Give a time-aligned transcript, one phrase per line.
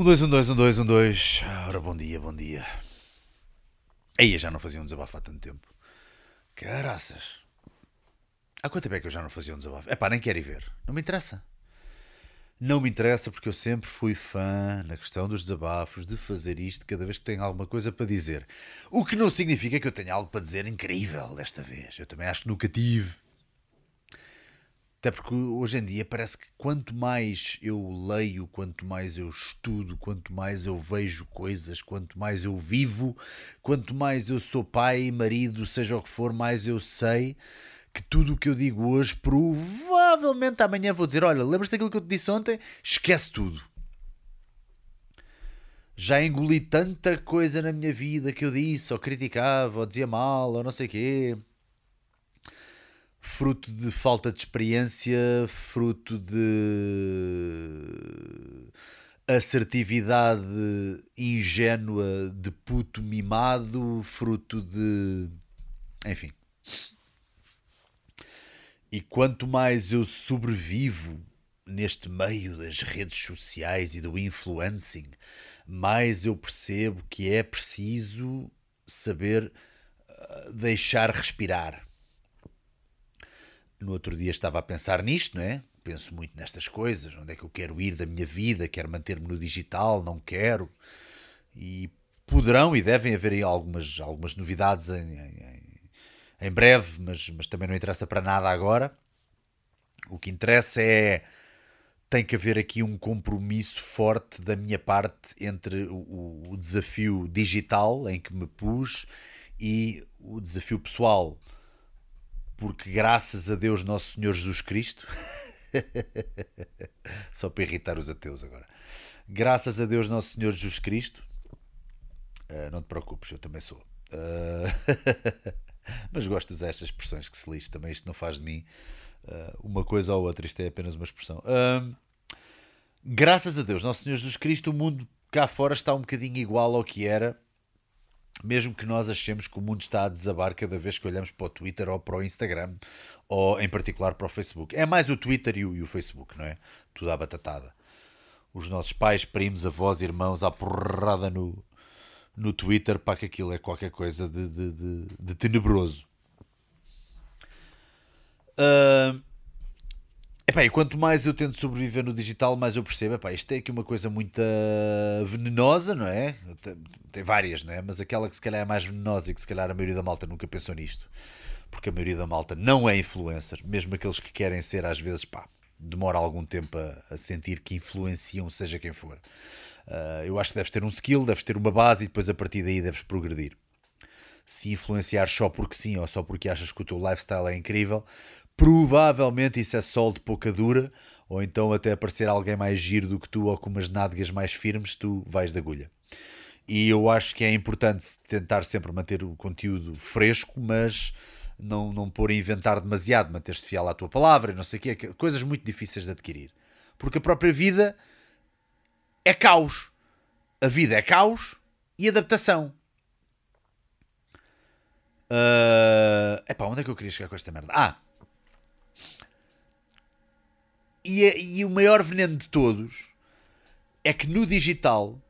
[0.00, 1.42] Um, dois, um, dois, um, dois, um, dois.
[1.68, 2.64] Ora, bom dia, bom dia.
[4.18, 5.68] Aí já não fazia um desabafo há tanto tempo.
[6.54, 7.40] Caraças.
[8.62, 9.90] Há quanto tempo é que eu já não fazia um desabafo?
[9.90, 10.72] É pá, nem quero ir ver.
[10.86, 11.44] Não me interessa.
[12.58, 16.86] Não me interessa porque eu sempre fui fã na questão dos desabafos, de fazer isto
[16.86, 18.48] cada vez que tenho alguma coisa para dizer.
[18.90, 21.98] O que não significa que eu tenha algo para dizer incrível desta vez.
[21.98, 23.14] Eu também acho que nunca tive.
[25.00, 29.96] Até porque hoje em dia parece que quanto mais eu leio, quanto mais eu estudo,
[29.96, 33.16] quanto mais eu vejo coisas, quanto mais eu vivo,
[33.62, 37.34] quanto mais eu sou pai, marido, seja o que for, mais eu sei
[37.94, 41.96] que tudo o que eu digo hoje, provavelmente amanhã vou dizer: Olha, lembras daquilo que
[41.96, 42.58] eu te disse ontem?
[42.84, 43.62] Esquece tudo.
[45.96, 50.52] Já engoli tanta coisa na minha vida que eu disse, ou criticava, ou dizia mal,
[50.52, 51.38] ou não sei o quê
[53.20, 56.40] fruto de falta de experiência, fruto de
[59.28, 60.42] assertividade
[61.16, 65.28] ingênua de puto mimado, fruto de.
[66.06, 66.32] Enfim.
[68.90, 71.20] E quanto mais eu sobrevivo
[71.64, 75.06] neste meio das redes sociais e do influencing,
[75.64, 78.50] mais eu percebo que é preciso
[78.86, 79.52] saber
[80.08, 81.88] ah, deixar respirar
[83.80, 85.62] no outro dia estava a pensar nisto, não é?
[85.82, 89.26] Penso muito nestas coisas, onde é que eu quero ir da minha vida, quero manter-me
[89.26, 90.70] no digital, não quero.
[91.56, 91.90] E
[92.26, 95.62] poderão e devem haver aí algumas, algumas novidades em, em,
[96.40, 98.96] em breve, mas, mas também não interessa para nada agora.
[100.08, 101.24] O que interessa é
[102.10, 108.10] tem que haver aqui um compromisso forte da minha parte entre o, o, desafio digital
[108.10, 109.06] em que me pus
[109.58, 111.38] e o desafio pessoal
[112.60, 115.08] porque graças a Deus Nosso Senhor Jesus Cristo,
[117.32, 118.68] só para irritar os ateus agora,
[119.26, 121.24] graças a Deus Nosso Senhor Jesus Cristo,
[122.50, 123.78] uh, não te preocupes, eu também sou.
[124.12, 124.68] Uh,
[126.12, 128.62] mas gosto de usar estas expressões que se lixe, também isto não faz de mim
[129.24, 131.42] uh, uma coisa ou outra, isto é apenas uma expressão.
[133.02, 136.76] graças a Deus Nosso Senhor Jesus Cristo, o mundo cá fora está um bocadinho igual
[136.76, 137.40] ao que era
[138.42, 141.46] mesmo que nós achemos que o mundo está a desabar cada vez que olhamos para
[141.46, 142.74] o Twitter ou para o Instagram,
[143.28, 144.74] ou em particular para o Facebook.
[144.74, 146.56] É mais o Twitter e o, e o Facebook, não é?
[146.94, 147.72] Tudo à batatada.
[148.52, 151.62] Os nossos pais, primos, avós, irmãos, à porrada no,
[152.36, 156.04] no Twitter para que aquilo é qualquer coisa de, de, de, de tenebroso.
[158.58, 159.20] Uh,
[160.50, 163.58] Epá, e quanto mais eu tento sobreviver no digital, mais eu percebo, epá, isto é
[163.58, 164.42] aqui uma coisa muito
[165.24, 166.34] venenosa, não é?
[166.60, 166.76] Tem,
[167.12, 167.80] tem, várias, não é?
[167.80, 170.02] Mas aquela que se calhar é mais venenosa e que se calhar a maioria da
[170.02, 171.08] malta nunca pensou nisto.
[171.70, 175.24] Porque a maioria da malta não é influencer, mesmo aqueles que querem ser, às vezes,
[175.24, 175.46] pá,
[175.78, 179.18] demora algum tempo a, a sentir que influenciam, seja quem for.
[179.86, 182.34] Uh, eu acho que deves ter um skill, deves ter uma base e depois a
[182.34, 183.56] partir daí deves progredir
[184.50, 188.04] se influenciar só porque sim ou só porque achas que o teu lifestyle é incrível,
[188.60, 190.92] provavelmente isso é sol de pouca dura,
[191.30, 194.52] ou então até aparecer alguém mais giro do que tu ou com umas nádegas mais
[194.52, 195.90] firmes, tu vais da agulha.
[196.68, 201.14] E eu acho que é importante tentar sempre manter o conteúdo fresco, mas
[201.58, 204.94] não, não pôr a inventar demasiado, manter-te fiel à tua palavra, não sei o quê,
[205.16, 206.50] coisas muito difíceis de adquirir.
[206.98, 207.96] Porque a própria vida
[209.24, 209.90] é caos.
[210.60, 211.56] A vida é caos
[211.98, 212.74] e adaptação.
[215.30, 216.44] Uh...
[216.46, 217.72] Epá, onde é que eu queria chegar com esta merda?
[217.74, 217.96] Ah,
[221.04, 223.10] e, é, e o maior veneno de todos
[224.04, 225.20] é que no digital,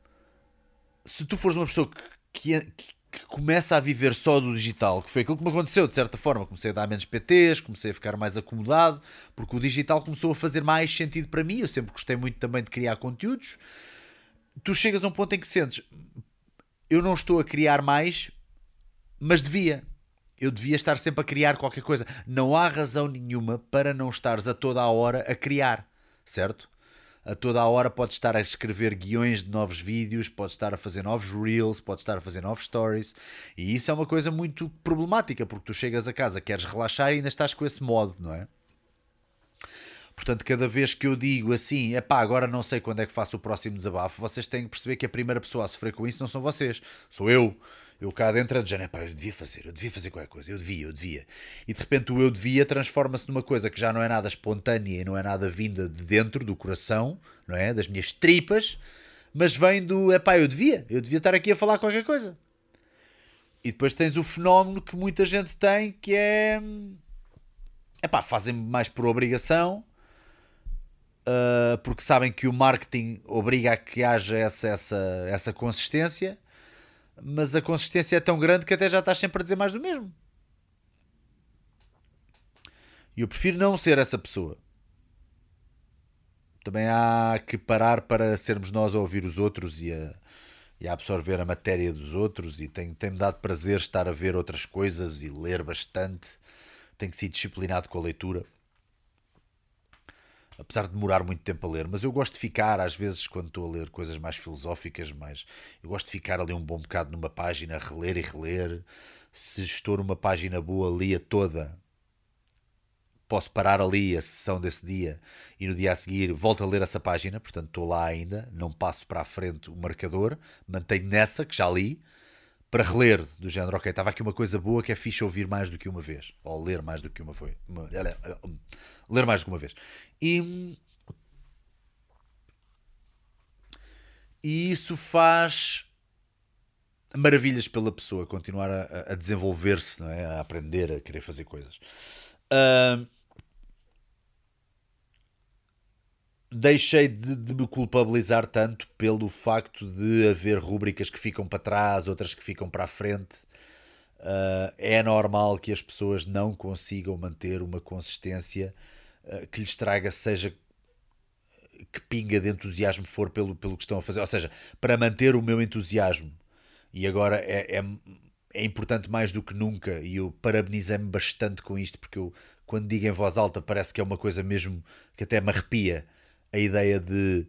[1.05, 1.89] se tu fores uma pessoa
[2.31, 5.87] que, que, que, começa a viver só do digital, que foi aquilo que me aconteceu
[5.87, 9.01] de certa forma, comecei a dar menos PTs, comecei a ficar mais acomodado,
[9.35, 11.59] porque o digital começou a fazer mais sentido para mim.
[11.59, 13.57] Eu sempre gostei muito também de criar conteúdos.
[14.63, 15.83] Tu chegas a um ponto em que sentes,
[16.89, 18.31] eu não estou a criar mais,
[19.19, 19.83] mas devia
[20.41, 22.05] eu devia estar sempre a criar qualquer coisa.
[22.25, 25.87] Não há razão nenhuma para não estares a toda a hora a criar,
[26.25, 26.67] certo?
[27.23, 30.77] A toda a hora podes estar a escrever guiões de novos vídeos, podes estar a
[30.77, 33.13] fazer novos reels, podes estar a fazer novos stories.
[33.55, 37.17] E isso é uma coisa muito problemática, porque tu chegas a casa, queres relaxar e
[37.17, 38.47] ainda estás com esse modo, não é?
[40.15, 43.11] Portanto, cada vez que eu digo assim, é pá, agora não sei quando é que
[43.11, 46.07] faço o próximo desabafo, vocês têm que perceber que a primeira pessoa a sofrer com
[46.07, 47.55] isso não são vocês, sou eu.
[48.01, 50.51] Eu cá dentro é de género, pá, eu devia fazer, eu devia fazer qualquer coisa,
[50.51, 51.25] eu devia, eu devia.
[51.67, 55.01] E de repente o eu devia transforma-se numa coisa que já não é nada espontânea
[55.01, 57.73] e não é nada vinda de dentro do coração, não é?
[57.73, 58.79] Das minhas tripas,
[59.31, 62.35] mas vem do, é pá, eu devia, eu devia estar aqui a falar qualquer coisa.
[63.63, 66.59] E depois tens o fenómeno que muita gente tem que é,
[68.01, 69.85] é pá, fazem mais por obrigação
[71.21, 76.37] uh, porque sabem que o marketing obriga a que haja essa, essa, essa consistência,
[77.19, 79.79] mas a consistência é tão grande que até já estás sempre a dizer mais do
[79.79, 80.13] mesmo.
[83.15, 84.57] E eu prefiro não ser essa pessoa.
[86.63, 90.15] Também há que parar para sermos nós a ouvir os outros e a,
[90.79, 92.61] e a absorver a matéria dos outros.
[92.61, 96.27] E tem-me tem dado prazer estar a ver outras coisas e ler bastante.
[96.97, 98.45] Tenho que ser disciplinado com a leitura
[100.61, 103.47] apesar de demorar muito tempo a ler, mas eu gosto de ficar, às vezes, quando
[103.47, 105.45] estou a ler coisas mais filosóficas, mais
[105.83, 108.83] eu gosto de ficar ali um bom bocado numa página, reler e reler.
[109.33, 111.77] Se estou numa página boa, lia toda.
[113.27, 115.19] Posso parar ali a sessão desse dia
[115.59, 118.71] e no dia a seguir volto a ler essa página, portanto estou lá ainda, não
[118.71, 120.37] passo para a frente o marcador,
[120.67, 122.01] mantenho nessa que já li,
[122.71, 125.69] para reler, do género, ok, estava aqui uma coisa boa que é fixe ouvir mais
[125.69, 127.53] do que uma vez, ou ler mais do que uma vez,
[129.09, 129.75] ler mais do que uma vez.
[130.21, 130.77] E,
[134.41, 135.85] e isso faz
[137.13, 140.25] maravilhas pela pessoa, continuar a, a desenvolver-se, é?
[140.25, 141.75] a aprender, a querer fazer coisas.
[142.49, 143.05] Uh,
[146.51, 152.07] deixei de, de, me culpabilizar tanto pelo facto de haver rúbricas que ficam para trás,
[152.07, 153.35] outras que ficam para a frente.
[154.19, 158.75] Uh, é normal que as pessoas não consigam manter uma consistência
[159.23, 160.53] uh, que lhes traga, seja
[161.91, 164.19] que pinga de entusiasmo for pelo, pelo que estão a fazer.
[164.19, 166.31] Ou seja, para manter o meu entusiasmo.
[166.93, 167.83] E agora é, é,
[168.53, 169.99] é importante mais do que nunca.
[170.01, 172.33] E eu parabenizei-me bastante com isto, porque eu,
[172.65, 174.83] quando digo em voz alta, parece que é uma coisa mesmo
[175.15, 176.05] que até me arrepia
[176.51, 177.47] a ideia de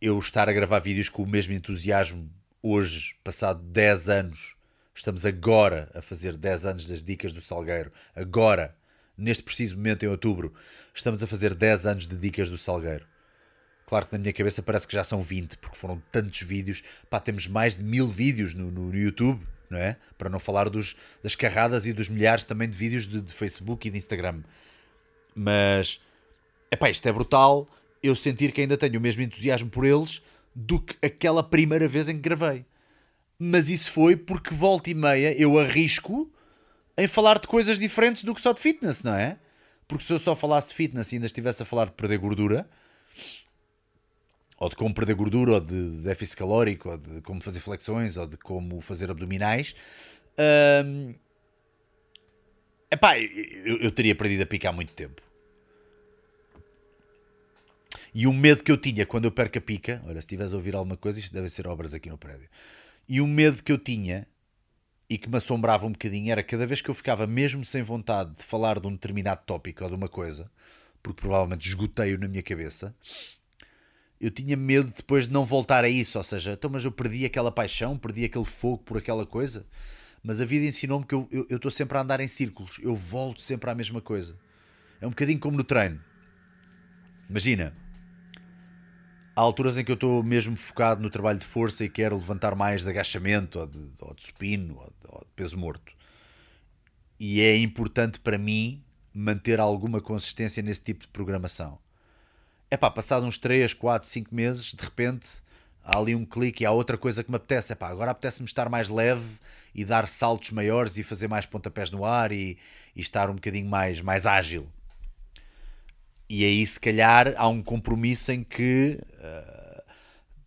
[0.00, 2.28] eu estar a gravar vídeos com o mesmo entusiasmo
[2.62, 4.54] hoje, passado 10 anos.
[4.94, 7.92] Estamos agora a fazer 10 anos das dicas do Salgueiro.
[8.14, 8.76] Agora,
[9.16, 10.52] neste preciso momento em outubro,
[10.92, 13.06] estamos a fazer 10 anos de dicas do Salgueiro.
[13.86, 16.82] Claro que na minha cabeça parece que já são 20, porque foram tantos vídeos.
[17.08, 19.96] Pá, temos mais de mil vídeos no, no, no YouTube, não é?
[20.18, 23.86] Para não falar dos, das carradas e dos milhares também de vídeos de, de Facebook
[23.86, 24.42] e de Instagram.
[25.34, 26.00] Mas
[26.70, 27.66] epá, isto é brutal,
[28.02, 30.22] eu sentir que ainda tenho o mesmo entusiasmo por eles
[30.54, 32.64] do que aquela primeira vez em que gravei.
[33.38, 36.30] Mas isso foi porque volta e meia eu arrisco
[36.96, 39.38] em falar de coisas diferentes do que só de fitness, não é?
[39.88, 42.68] Porque se eu só falasse de fitness e ainda estivesse a falar de perder gordura,
[44.58, 48.26] ou de como perder gordura, ou de déficit calórico, ou de como fazer flexões, ou
[48.26, 49.74] de como fazer abdominais,
[50.84, 51.14] hum,
[52.90, 55.22] epá, eu, eu teria perdido a picar há muito tempo.
[58.14, 60.56] E o medo que eu tinha quando eu perco a pica, olha, se estiveres a
[60.56, 62.48] ouvir alguma coisa, isto deve ser obras aqui no prédio.
[63.08, 64.26] E o medo que eu tinha
[65.08, 68.34] e que me assombrava um bocadinho era cada vez que eu ficava mesmo sem vontade
[68.36, 70.50] de falar de um determinado tópico ou de uma coisa,
[71.02, 72.94] porque provavelmente esgotei-o na minha cabeça,
[74.20, 76.18] eu tinha medo depois de não voltar a isso.
[76.18, 79.66] Ou seja, então, mas eu perdi aquela paixão, perdi aquele fogo por aquela coisa.
[80.22, 83.70] Mas a vida ensinou-me que eu estou sempre a andar em círculos, eu volto sempre
[83.70, 84.36] à mesma coisa.
[85.00, 85.98] É um bocadinho como no treino.
[87.28, 87.74] Imagina,
[89.40, 92.54] há alturas em que eu estou mesmo focado no trabalho de força e quero levantar
[92.54, 95.92] mais de agachamento ou de, ou de supino ou de, ou de peso morto.
[97.18, 98.82] E é importante para mim
[99.14, 101.78] manter alguma consistência nesse tipo de programação.
[102.70, 105.26] É pá, passado uns 3, 4, 5 meses, de repente
[105.82, 107.72] há ali um clique e há outra coisa que me apetece.
[107.72, 109.26] É pá, agora apetece-me estar mais leve
[109.74, 112.58] e dar saltos maiores e fazer mais pontapés no ar e,
[112.94, 114.68] e estar um bocadinho mais, mais ágil.
[116.32, 119.82] E aí, se calhar, há um compromisso em que uh,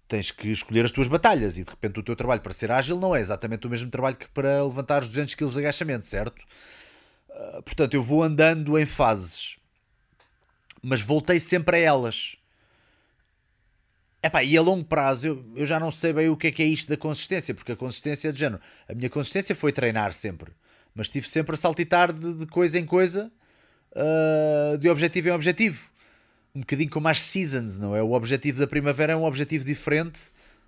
[0.08, 2.98] tens que escolher as tuas batalhas e de repente o teu trabalho para ser ágil
[2.98, 6.42] não é exatamente o mesmo trabalho que para levantar os 200 kg de agachamento, certo?
[7.28, 9.58] Uh, portanto, eu vou andando em fases,
[10.82, 12.38] mas voltei sempre a elas.
[14.24, 16.64] Epá, e a longo prazo eu, eu já não sei bem o que é que
[16.64, 18.62] é isto da consistência, porque a consistência é de género.
[18.88, 20.54] A minha consistência foi treinar sempre,
[20.96, 23.30] mas estive sempre a saltitar de, de coisa em coisa
[23.96, 25.90] uh, de objetivo em objetivo.
[26.56, 28.04] Um bocadinho como as seasons, não é?
[28.04, 30.20] O objetivo da primavera é um objetivo diferente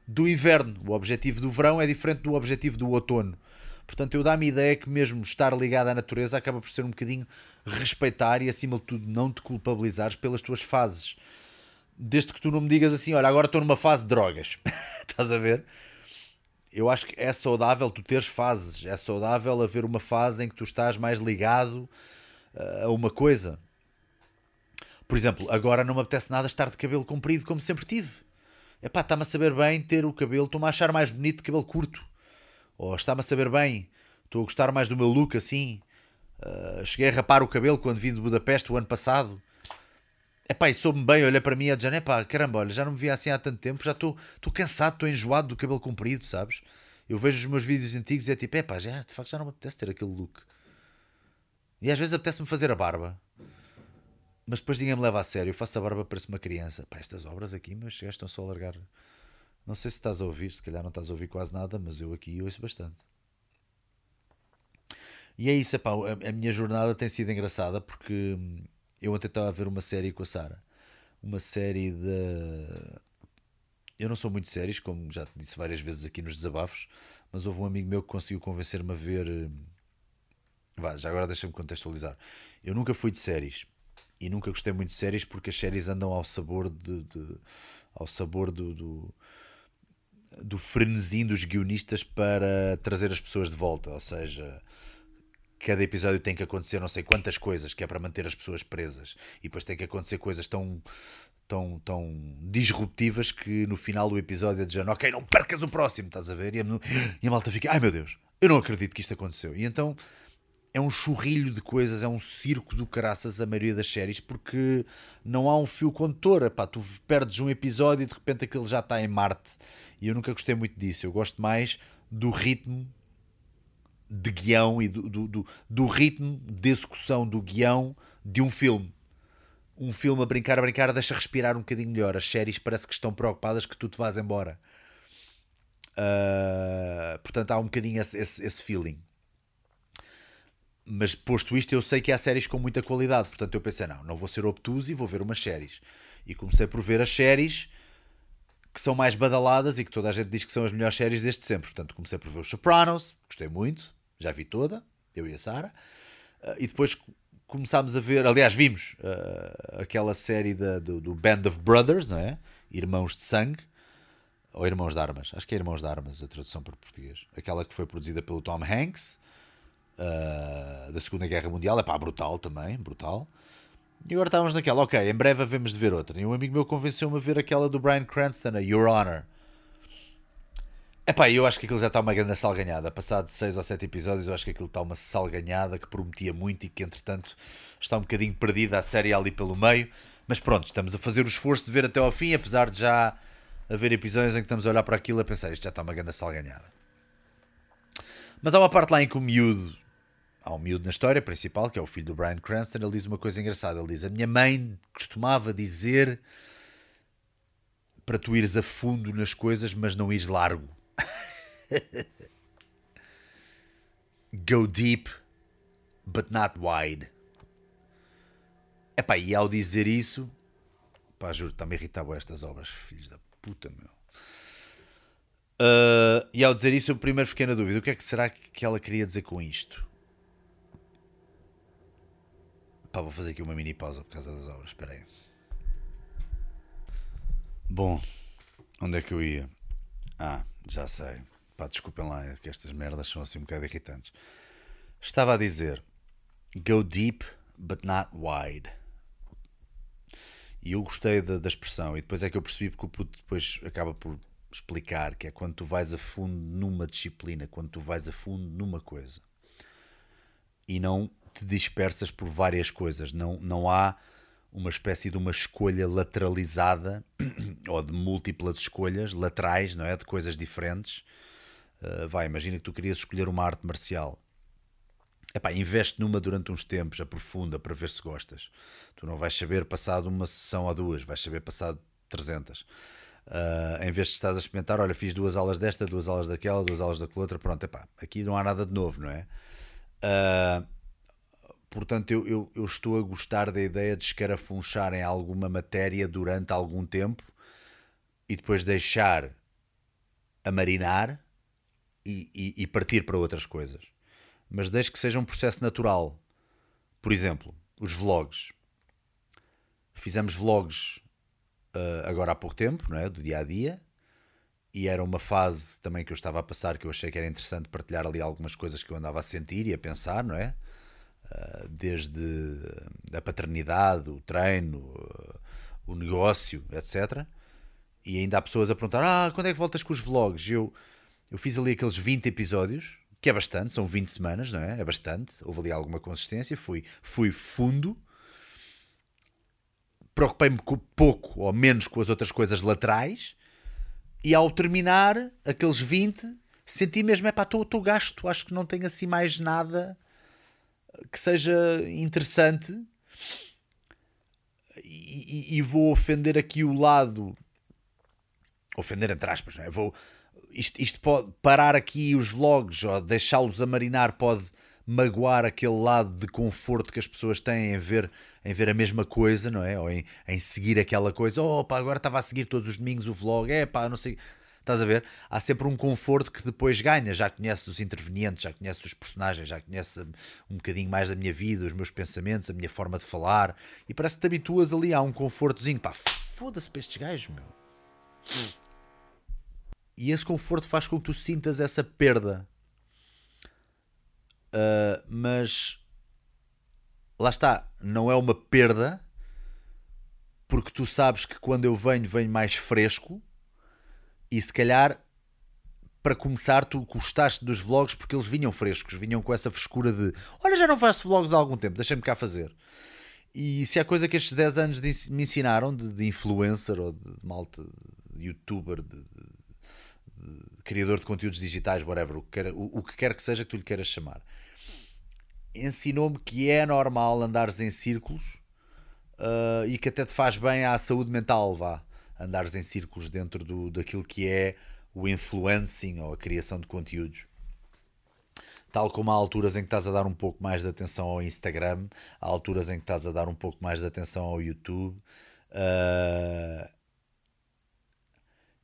[0.07, 0.75] do inverno.
[0.85, 3.37] O objetivo do verão é diferente do objetivo do outono.
[3.85, 6.89] Portanto, eu dá-me a ideia que mesmo estar ligado à natureza acaba por ser um
[6.89, 7.27] bocadinho
[7.65, 11.15] respeitar e, acima de tudo, não te culpabilizares pelas tuas fases.
[11.95, 14.57] Desde que tu não me digas assim, olha, agora estou numa fase de drogas.
[15.07, 15.63] Estás a ver?
[16.73, 18.85] Eu acho que é saudável tu teres fases.
[18.85, 21.87] É saudável haver uma fase em que tu estás mais ligado
[22.83, 23.59] a uma coisa.
[25.07, 28.09] Por exemplo, agora não me apetece nada estar de cabelo comprido como sempre tive.
[28.81, 31.63] Epá, está-me a saber bem ter o cabelo, estou-me a achar mais bonito de cabelo
[31.63, 32.03] curto.
[32.77, 33.89] Ou está-me a saber bem,
[34.25, 35.81] estou a gostar mais do meu look assim.
[36.39, 39.41] Uh, cheguei a rapar o cabelo quando vim de Budapeste o ano passado.
[40.47, 42.97] Epá, e soube-me bem, olha para mim e dizendo, epá, caramba, olha, já não me
[42.97, 44.15] via assim há tanto tempo, já estou
[44.53, 46.61] cansado, estou enjoado do cabelo comprido, sabes?
[47.09, 49.45] Eu vejo os meus vídeos antigos e é tipo, epá, já, de facto já não
[49.45, 50.41] me apetece ter aquele look.
[51.85, 53.15] E às vezes apetece-me fazer a barba.
[54.43, 56.83] Mas depois ninguém me leva a sério, eu faço a barba, parece uma criança.
[56.89, 58.75] Pá, estas obras aqui, mas estão só a largar.
[59.67, 62.01] Não sei se estás a ouvir, se calhar não estás a ouvir quase nada, mas
[62.01, 62.95] eu aqui ouço bastante.
[65.37, 68.63] E é isso, epá, a, a minha jornada tem sido engraçada porque hum,
[68.99, 70.63] eu ontem estava a ver uma série com a Sara.
[71.21, 72.97] Uma série de.
[73.99, 76.87] Eu não sou muito séries, como já te disse várias vezes aqui nos desabafos,
[77.31, 79.51] mas houve um amigo meu que conseguiu convencer-me a ver.
[80.77, 82.17] Vá, já agora deixa-me contextualizar.
[82.63, 83.65] Eu nunca fui de séries
[84.19, 87.37] e nunca gostei muito de séries porque as séries andam ao sabor de, de
[87.93, 89.13] ao sabor do, do,
[90.43, 94.61] do frenesim dos guionistas para trazer as pessoas de volta, ou seja,
[95.59, 98.61] cada episódio tem que acontecer não sei quantas coisas que é para manter as pessoas
[98.61, 100.81] presas e depois tem que acontecer coisas tão
[101.47, 106.07] tão, tão disruptivas que no final do episódio é dizendo ok, não percas o próximo,
[106.07, 106.55] estás a ver?
[106.55, 106.65] E a,
[107.21, 109.55] e a malta fica, ai meu Deus, eu não acredito que isto aconteceu.
[109.55, 109.95] E então
[110.75, 114.85] é um churrilho de coisas, é um circo do caraças a maioria das séries, porque
[115.23, 116.51] não há um fio condutor.
[116.69, 119.51] Tu perdes um episódio e de repente aquele já está em Marte.
[120.01, 121.05] E eu nunca gostei muito disso.
[121.05, 121.79] Eu gosto mais
[122.11, 122.85] do ritmo
[124.09, 128.93] de guião e do, do, do, do ritmo de execução do guião de um filme.
[129.77, 132.17] Um filme a brincar, a brincar, deixa respirar um bocadinho melhor.
[132.17, 134.59] As séries parece que estão preocupadas que tu te vás embora.
[135.91, 138.99] Uh, portanto, há um bocadinho esse, esse, esse, feeling.
[140.85, 143.27] Mas posto isto, eu sei que há séries com muita qualidade.
[143.27, 145.81] Portanto, eu pensei, não, não vou ser obtuso e vou ver umas séries.
[146.27, 147.67] E comecei por ver as séries
[148.71, 151.21] que são mais badaladas e que toda a gente diz que são as melhores séries
[151.21, 151.69] desde sempre.
[151.69, 154.83] Portanto, comecei por ver os Sopranos, gostei muito, já vi toda,
[155.15, 155.73] eu e a Sara.
[156.43, 156.97] Uh, e depois
[157.47, 162.19] começámos a ver, aliás, vimos uh, aquela série da, do, do, Band of Brothers, não
[162.19, 162.37] é?
[162.69, 163.63] Irmãos de Sangue,
[164.51, 167.25] ou Irmãos de Armas, acho que é Irmãos de Armas a tradução para português.
[167.35, 169.17] Aquela que foi produzida pelo Tom Hanks,
[169.99, 173.27] uh, da Segunda Guerra Mundial, é pá, brutal também, brutal.
[174.07, 176.19] E agora estávamos naquela, ok, em breve havemos de ver outra.
[176.19, 179.23] E um amigo meu convenceu-me a ver aquela do Brian Cranston, a Your Honor.
[181.07, 182.89] Epá, eu acho que aquilo já está uma grande salganhada.
[182.91, 186.65] Passado 6 ou 7 episódios, eu acho que aquilo está uma salganhada que prometia muito
[186.65, 187.35] e que, entretanto,
[187.79, 189.87] está um bocadinho perdida a série ali pelo meio.
[190.27, 193.15] Mas pronto, estamos a fazer o esforço de ver até ao fim, apesar de já
[193.69, 195.93] haver episódios em que estamos a olhar para aquilo a pensar isto já está uma
[195.93, 196.65] grande salganhada.
[198.41, 199.75] Mas há uma parte lá em que o miúdo
[200.45, 203.07] há um miúdo na história principal, que é o filho do Brian Cranston, ele diz
[203.07, 203.79] uma coisa engraçada.
[203.79, 206.21] Ele diz: A minha mãe costumava dizer
[208.05, 210.69] para tu ires a fundo nas coisas, mas não ires largo.
[214.47, 215.09] Go deep,
[216.05, 217.09] but not wide.
[218.95, 220.29] Epá, e ao dizer isso,
[221.17, 223.89] pá, juro, está-me a irritar estas obras, filhos da puta, meu.
[225.59, 228.29] Uh, e ao dizer isso, eu primeiro fiquei na dúvida: o que é que será
[228.29, 229.94] que ela queria dizer com isto?
[232.95, 234.69] Pá, vou fazer aqui uma mini pausa por causa das obras.
[234.69, 235.03] Espera aí.
[237.69, 238.01] Bom,
[238.79, 239.49] onde é que eu ia?
[240.17, 241.21] Ah, já sei.
[241.57, 244.13] Pá, desculpem lá, é que estas merdas são assim um bocado irritantes.
[245.01, 245.83] Estava a dizer:
[246.55, 247.25] Go deep,
[247.57, 248.71] but not wide.
[250.63, 251.97] E eu gostei da, da expressão.
[251.97, 254.17] E depois é que eu percebi porque o puto depois acaba por
[254.49, 258.49] explicar que é quando tu vais a fundo numa disciplina, quando tu vais a fundo
[258.49, 259.19] numa coisa.
[260.65, 263.11] E não te dispersas por várias coisas.
[263.11, 263.95] Não, não há
[264.51, 267.03] uma espécie de uma escolha lateralizada
[267.67, 269.95] ou de múltiplas escolhas laterais, não é?
[269.97, 271.03] De coisas diferentes.
[271.81, 274.17] Uh, vai, imagina que tu querias escolher uma arte marcial.
[275.33, 278.49] Epá, investe numa durante uns tempos, aprofunda para ver se gostas.
[278.95, 281.77] Tu não vais saber passado uma sessão ou duas, vais saber passado
[282.09, 282.61] 300.
[282.61, 286.63] Uh, em vez de estás a experimentar, olha, fiz duas aulas desta, duas aulas daquela,
[286.63, 289.27] duas aulas daquela outra, pronto, epá, aqui não há nada de novo, não é?
[289.97, 290.65] Uh,
[291.75, 296.53] Portanto, eu, eu, eu, estou a gostar da ideia de escarafunchar em alguma matéria durante
[296.53, 297.21] algum tempo
[298.29, 299.35] e depois deixar
[300.41, 301.21] a marinar
[302.05, 303.83] e, e, e partir para outras coisas.
[304.49, 306.17] Mas desde que seja um processo natural.
[307.01, 308.53] Por exemplo, os vlogs.
[309.93, 311.01] Fizemos vlogs
[311.75, 313.09] uh, agora há pouco tempo, não é?
[313.09, 313.81] do dia a dia,
[314.73, 317.27] e era uma fase também que eu estava a passar que eu achei que era
[317.27, 320.55] interessante partilhar ali algumas coisas que eu andava a sentir e a pensar, não é?
[321.31, 322.21] Ah, desde
[323.13, 324.93] a paternidade, o treino,
[325.87, 327.25] o negócio, etc.
[328.05, 330.49] E ainda há pessoas a perguntar: Ah, quando é que voltas com os vlogs?
[330.49, 330.73] Eu,
[331.31, 334.79] eu fiz ali aqueles 20 episódios, que é bastante, são 20 semanas, não é?
[334.79, 335.33] É bastante.
[335.41, 337.97] Houve ali alguma consistência, fui, fui fundo.
[340.13, 340.59] preocupei-me
[340.95, 343.35] pouco ou menos com as outras coisas laterais
[344.23, 348.87] e ao terminar aqueles 20 senti mesmo, é pá, estou gasto, acho que não tenho
[348.87, 349.97] assim mais nada
[351.11, 352.73] que seja interessante
[354.83, 357.35] e, e, vou ofender aqui o lado
[358.77, 359.69] ofender entre aspas, não é?
[359.69, 359.93] Vou,
[360.51, 364.45] isto, isto pode parar aqui os vlogs ou deixá-los a marinar pode
[364.85, 368.11] magoar aquele lado de conforto que as pessoas têm em ver,
[368.43, 369.79] em ver a mesma coisa, não é?
[369.79, 371.41] Ou em, em seguir aquela coisa.
[371.41, 373.51] Oh, pá, agora estava a seguir todos os domingos o vlog.
[373.51, 374.17] É, pá, não sei.
[374.65, 375.03] Estás a ver?
[375.29, 377.13] Há sempre um conforto que depois ganha.
[377.13, 379.97] Já conheces os intervenientes, já conheces os personagens, já conheces
[380.49, 383.55] um bocadinho mais da minha vida, os meus pensamentos, a minha forma de falar.
[383.87, 385.79] E parece que te habituas ali a um confortozinho.
[385.79, 387.45] Pá, foda-se para estes gajos, meu.
[389.95, 392.47] E esse conforto faz com que tu sintas essa perda
[394.55, 395.77] Uh, mas
[397.19, 399.03] lá está, não é uma perda,
[400.47, 403.21] porque tu sabes que quando eu venho, venho mais fresco
[404.31, 404.99] e se calhar
[406.01, 410.13] para começar, tu gostaste dos vlogs porque eles vinham frescos, vinham com essa frescura de
[410.43, 412.55] olha, já não faço vlogs há algum tempo, deixa-me cá fazer.
[413.33, 416.93] E se há coisa que estes 10 anos de, me ensinaram de, de, influencer ou
[416.93, 417.65] de, de malta,
[418.13, 419.03] de youtuber, de,
[420.63, 423.51] criador de conteúdos digitais, whatever, o que, quer, o, o que quer que seja que
[423.51, 424.21] tu lhe queiras chamar,
[425.53, 428.37] ensinou-me que é normal andares em círculos
[429.19, 431.83] uh, e que até te faz bem à saúde mental, vá,
[432.19, 434.55] andares em círculos dentro do, daquilo que é
[434.93, 437.27] o influencing ou a criação de conteúdos.
[438.71, 441.21] Tal como há alturas em que estás a dar um pouco mais de atenção ao
[441.21, 441.87] Instagram,
[442.19, 444.97] há alturas em que estás a dar um pouco mais de atenção ao YouTube.
[445.51, 446.69] Uh,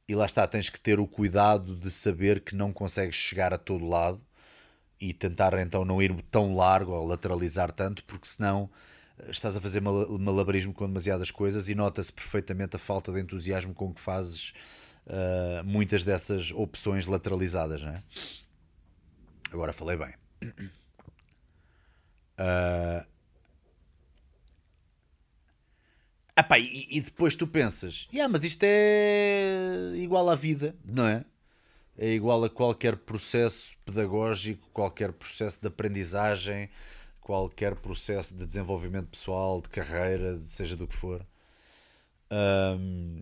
[0.08, 3.58] e lá está, tens que ter o cuidado de saber que não consegues chegar a
[3.58, 4.22] todo lado
[5.00, 8.70] e tentar então não ir tão largo ou lateralizar tanto, porque senão
[9.30, 13.94] estás a fazer malabarismo com demasiadas coisas e nota-se perfeitamente a falta de entusiasmo com
[13.94, 14.54] que fazes
[15.06, 18.04] uh, muitas dessas opções lateralizadas, não é?
[19.52, 20.14] Agora falei bem.
[22.40, 23.06] Uh...
[26.38, 31.26] Epá, e, e depois tu pensas, yeah, mas isto é igual à vida, não é?
[31.98, 36.70] é igual a qualquer processo pedagógico, qualquer processo de aprendizagem,
[37.22, 41.26] qualquer processo de desenvolvimento pessoal, de carreira, seja do que for.
[42.32, 43.22] Um,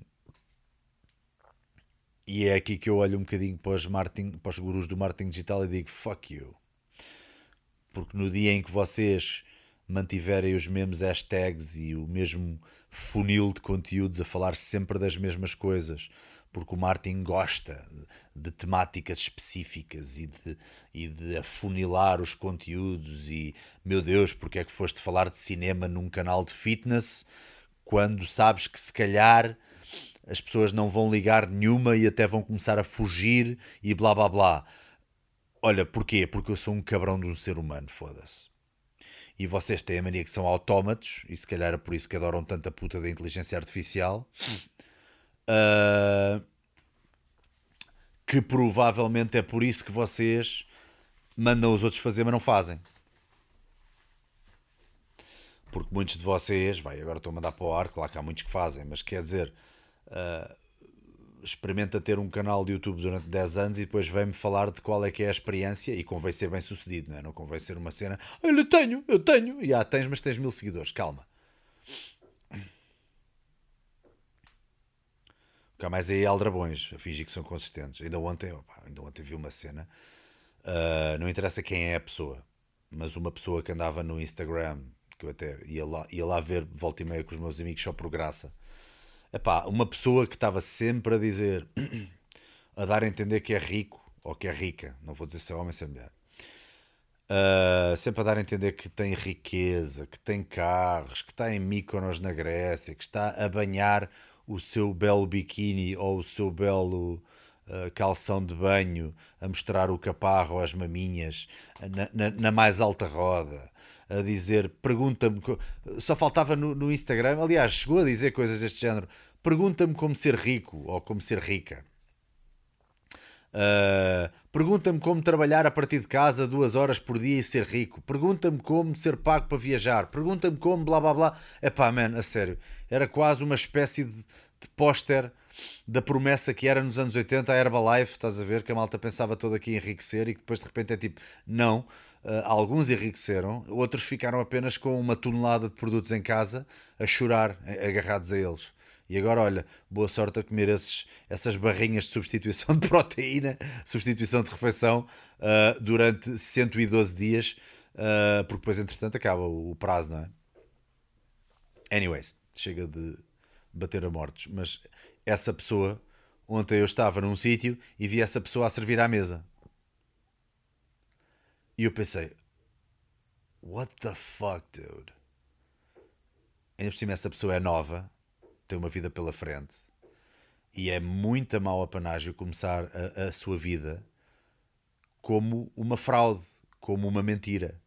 [2.25, 4.95] e é aqui que eu olho um bocadinho para os, marketing, para os gurus do
[4.95, 6.55] marketing digital e digo fuck you.
[7.91, 9.43] Porque no dia em que vocês
[9.87, 15.55] mantiverem os mesmos hashtags e o mesmo funil de conteúdos a falar sempre das mesmas
[15.55, 16.09] coisas,
[16.53, 17.87] porque o Martin gosta
[18.39, 20.57] de temáticas específicas e de,
[20.93, 25.87] e de afunilar os conteúdos e meu Deus, porque é que foste falar de cinema
[25.87, 27.25] num canal de fitness
[27.83, 29.57] quando sabes que se calhar
[30.27, 34.29] as pessoas não vão ligar nenhuma e até vão começar a fugir e blá blá
[34.29, 34.65] blá.
[35.61, 36.25] Olha, porquê?
[36.27, 38.47] Porque eu sou um cabrão de um ser humano, foda-se.
[39.37, 42.15] E vocês têm a mania que são autómatos, e se calhar é por isso que
[42.15, 44.29] adoram tanta puta da inteligência artificial.
[45.49, 46.45] Uh,
[48.29, 50.63] que provavelmente é por isso que vocês
[51.35, 52.79] mandam os outros fazer, mas não fazem.
[55.71, 58.21] Porque muitos de vocês, vai, agora estou a mandar para o ar, claro que há
[58.21, 59.51] muitos que fazem, mas quer dizer,
[60.09, 60.55] uh,
[61.41, 65.03] experimenta ter um canal de YouTube durante 10 anos e depois vem-me falar de qual
[65.03, 67.23] é que é a experiência e convém ser bem sucedido, não é?
[67.23, 70.51] Não convém ser uma cena, olha, tenho, eu tenho, e ah, tens, mas tens mil
[70.51, 71.25] seguidores, calma.
[75.81, 78.01] Há mais aí aldrabões a fingir que são consistentes.
[78.01, 79.87] Ainda ontem, opa, ainda ontem vi uma cena,
[80.61, 82.43] uh, não interessa quem é a pessoa,
[82.91, 84.81] mas uma pessoa que andava no Instagram,
[85.17, 87.81] que eu até ia lá, ia lá ver volta e meia com os meus amigos
[87.81, 88.51] só por graça.
[89.31, 91.67] Epá, uma pessoa que estava sempre a dizer,
[92.75, 95.51] a dar a entender que é rico ou que é rica, não vou dizer se
[95.53, 96.11] é homem ou se é mulher.
[97.31, 101.59] Uh, sempre a dar a entender que tem riqueza, que tem carros, que está em
[101.59, 104.09] Mykonos na Grécia, que está a banhar
[104.49, 107.21] o seu belo biquíni ou o seu belo
[107.67, 111.47] uh, calção de banho a mostrar o caparro às maminhas
[111.79, 113.69] na, na, na mais alta roda
[114.09, 115.39] a dizer pergunta-me
[115.99, 117.43] só faltava no, no, Instagram.
[117.43, 119.07] Aliás chegou a dizer coisas deste género.
[119.43, 121.85] Pergunta-me como ser rico ou como ser rica
[123.53, 128.01] Uh, pergunta-me como trabalhar a partir de casa duas horas por dia e ser rico.
[128.01, 130.07] Pergunta-me como ser pago para viajar.
[130.07, 131.37] Pergunta-me como blá blá blá.
[131.61, 132.57] É pá, man, a sério.
[132.89, 135.31] Era quase uma espécie de, de póster
[135.87, 138.63] da promessa que era nos anos 80 a Herbalife, estás a ver?
[138.63, 141.85] Que a malta pensava toda aqui enriquecer e que depois de repente é tipo, não.
[142.23, 146.67] Uh, alguns enriqueceram, outros ficaram apenas com uma tonelada de produtos em casa
[146.99, 148.73] a chorar, agarrados a eles.
[149.09, 154.43] E agora, olha, boa sorte a comer esses, essas barrinhas de substituição de proteína, substituição
[154.43, 155.07] de refeição,
[155.39, 157.57] uh, durante 112 dias,
[157.95, 160.29] uh, porque depois, entretanto, acaba o, o prazo, não é?
[161.91, 163.17] Anyways, chega de
[163.73, 164.45] bater a mortos.
[164.45, 164.79] Mas
[165.25, 165.99] essa pessoa,
[166.47, 169.43] ontem eu estava num sítio e vi essa pessoa a servir à mesa.
[171.75, 172.31] E eu pensei,
[173.63, 175.11] what the fuck, dude?
[176.77, 178.09] Ainda por cima, essa pessoa é nova
[178.69, 179.75] tem uma vida pela frente
[180.73, 182.85] e é muito mau apanágio começar
[183.17, 184.03] a, a sua vida
[185.21, 186.45] como uma fraude,
[186.79, 187.81] como uma mentira.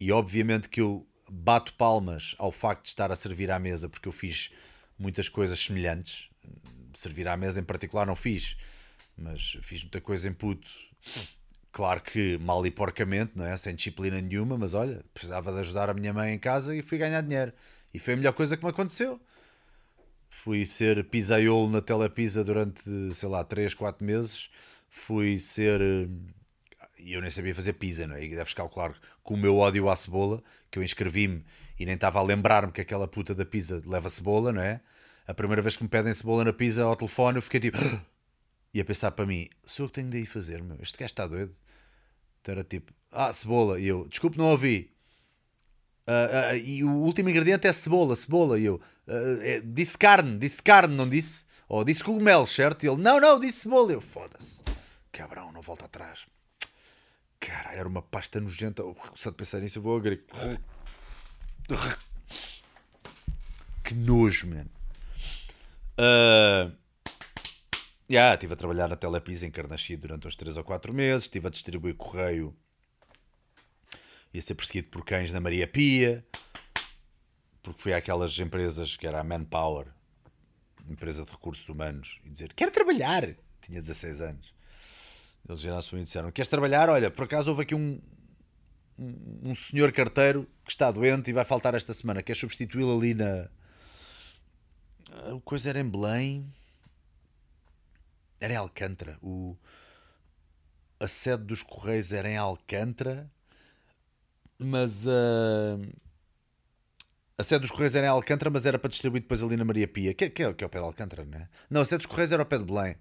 [0.00, 4.08] E obviamente que eu bato palmas ao facto de estar a servir à mesa, porque
[4.08, 4.50] eu fiz
[4.98, 6.28] muitas coisas semelhantes.
[6.94, 8.56] Servir à mesa em particular não fiz,
[9.16, 10.68] mas fiz muita coisa em puto.
[11.70, 13.56] Claro que mal e porcamente, não é?
[13.56, 16.98] Sem disciplina nenhuma, mas olha, precisava de ajudar a minha mãe em casa e fui
[16.98, 17.52] ganhar dinheiro.
[17.94, 19.20] E foi a melhor coisa que me aconteceu.
[20.34, 22.82] Fui ser pisaiolo na Telepisa durante,
[23.14, 24.50] sei lá, 3, 4 meses.
[24.88, 25.80] Fui ser.
[26.98, 28.24] E eu nem sabia fazer pizza, não é?
[28.24, 31.44] E deves calcular com o meu ódio à cebola, que eu inscrevi-me
[31.78, 34.80] e nem estava a lembrar-me que aquela puta da pizza leva cebola, não é?
[35.26, 37.78] A primeira vez que me pedem cebola na pizza ao telefone, eu fiquei tipo.
[38.74, 40.78] E a pensar para mim, sou eu que tenho de ir fazer, meu.
[40.80, 41.54] Este gajo está doido.
[42.40, 43.78] Então era tipo, ah, cebola.
[43.78, 44.90] E eu, desculpe, não ouvi.
[46.06, 48.58] Uh, e o último ingrediente é cebola, cebola.
[48.58, 51.44] E eu uh, disse carne, disse carne, não disse?
[51.68, 52.84] Ou disse cogumelo, certo?
[52.84, 53.92] E ele, não, não, disse cebola.
[53.92, 54.62] Eu, foda-se,
[55.10, 56.26] cabrão, não volta atrás.
[57.40, 58.82] Cara, era uma pasta nojenta.
[59.14, 60.24] Só de pensar nisso, eu vou agregar.
[63.82, 64.70] Que nojo, mano.
[65.98, 66.72] Uh,
[68.10, 71.24] yeah, estive a trabalhar na Telepisa em Carnachide durante uns 3 ou 4 meses.
[71.24, 72.56] Estive a distribuir correio
[74.32, 76.24] ia ser perseguido por cães na Maria Pia,
[77.62, 79.88] porque fui àquelas empresas que era a Manpower,
[80.88, 83.36] empresa de recursos humanos, e dizer: Quero trabalhar!
[83.60, 84.54] Tinha 16 anos.
[85.48, 86.88] Eles vieram-se para mim e disseram: Queres trabalhar?
[86.88, 88.00] Olha, por acaso houve aqui um,
[88.98, 92.22] um, um senhor carteiro que está doente e vai faltar esta semana.
[92.22, 93.48] Queres substituí-lo ali na.
[95.10, 96.52] A coisa era em Belém.
[98.40, 99.18] Era em Alcântara.
[99.22, 99.56] O...
[100.98, 103.30] A sede dos Correios era em Alcântara
[104.64, 105.80] mas uh,
[107.36, 109.88] a sede dos Correios era em Alcântara, mas era para distribuir depois ali na Maria
[109.88, 111.48] Pia, que, que, é, que é o pé de Alcântara, não é?
[111.68, 112.96] Não, a sede dos Correios era ao pé de Belém.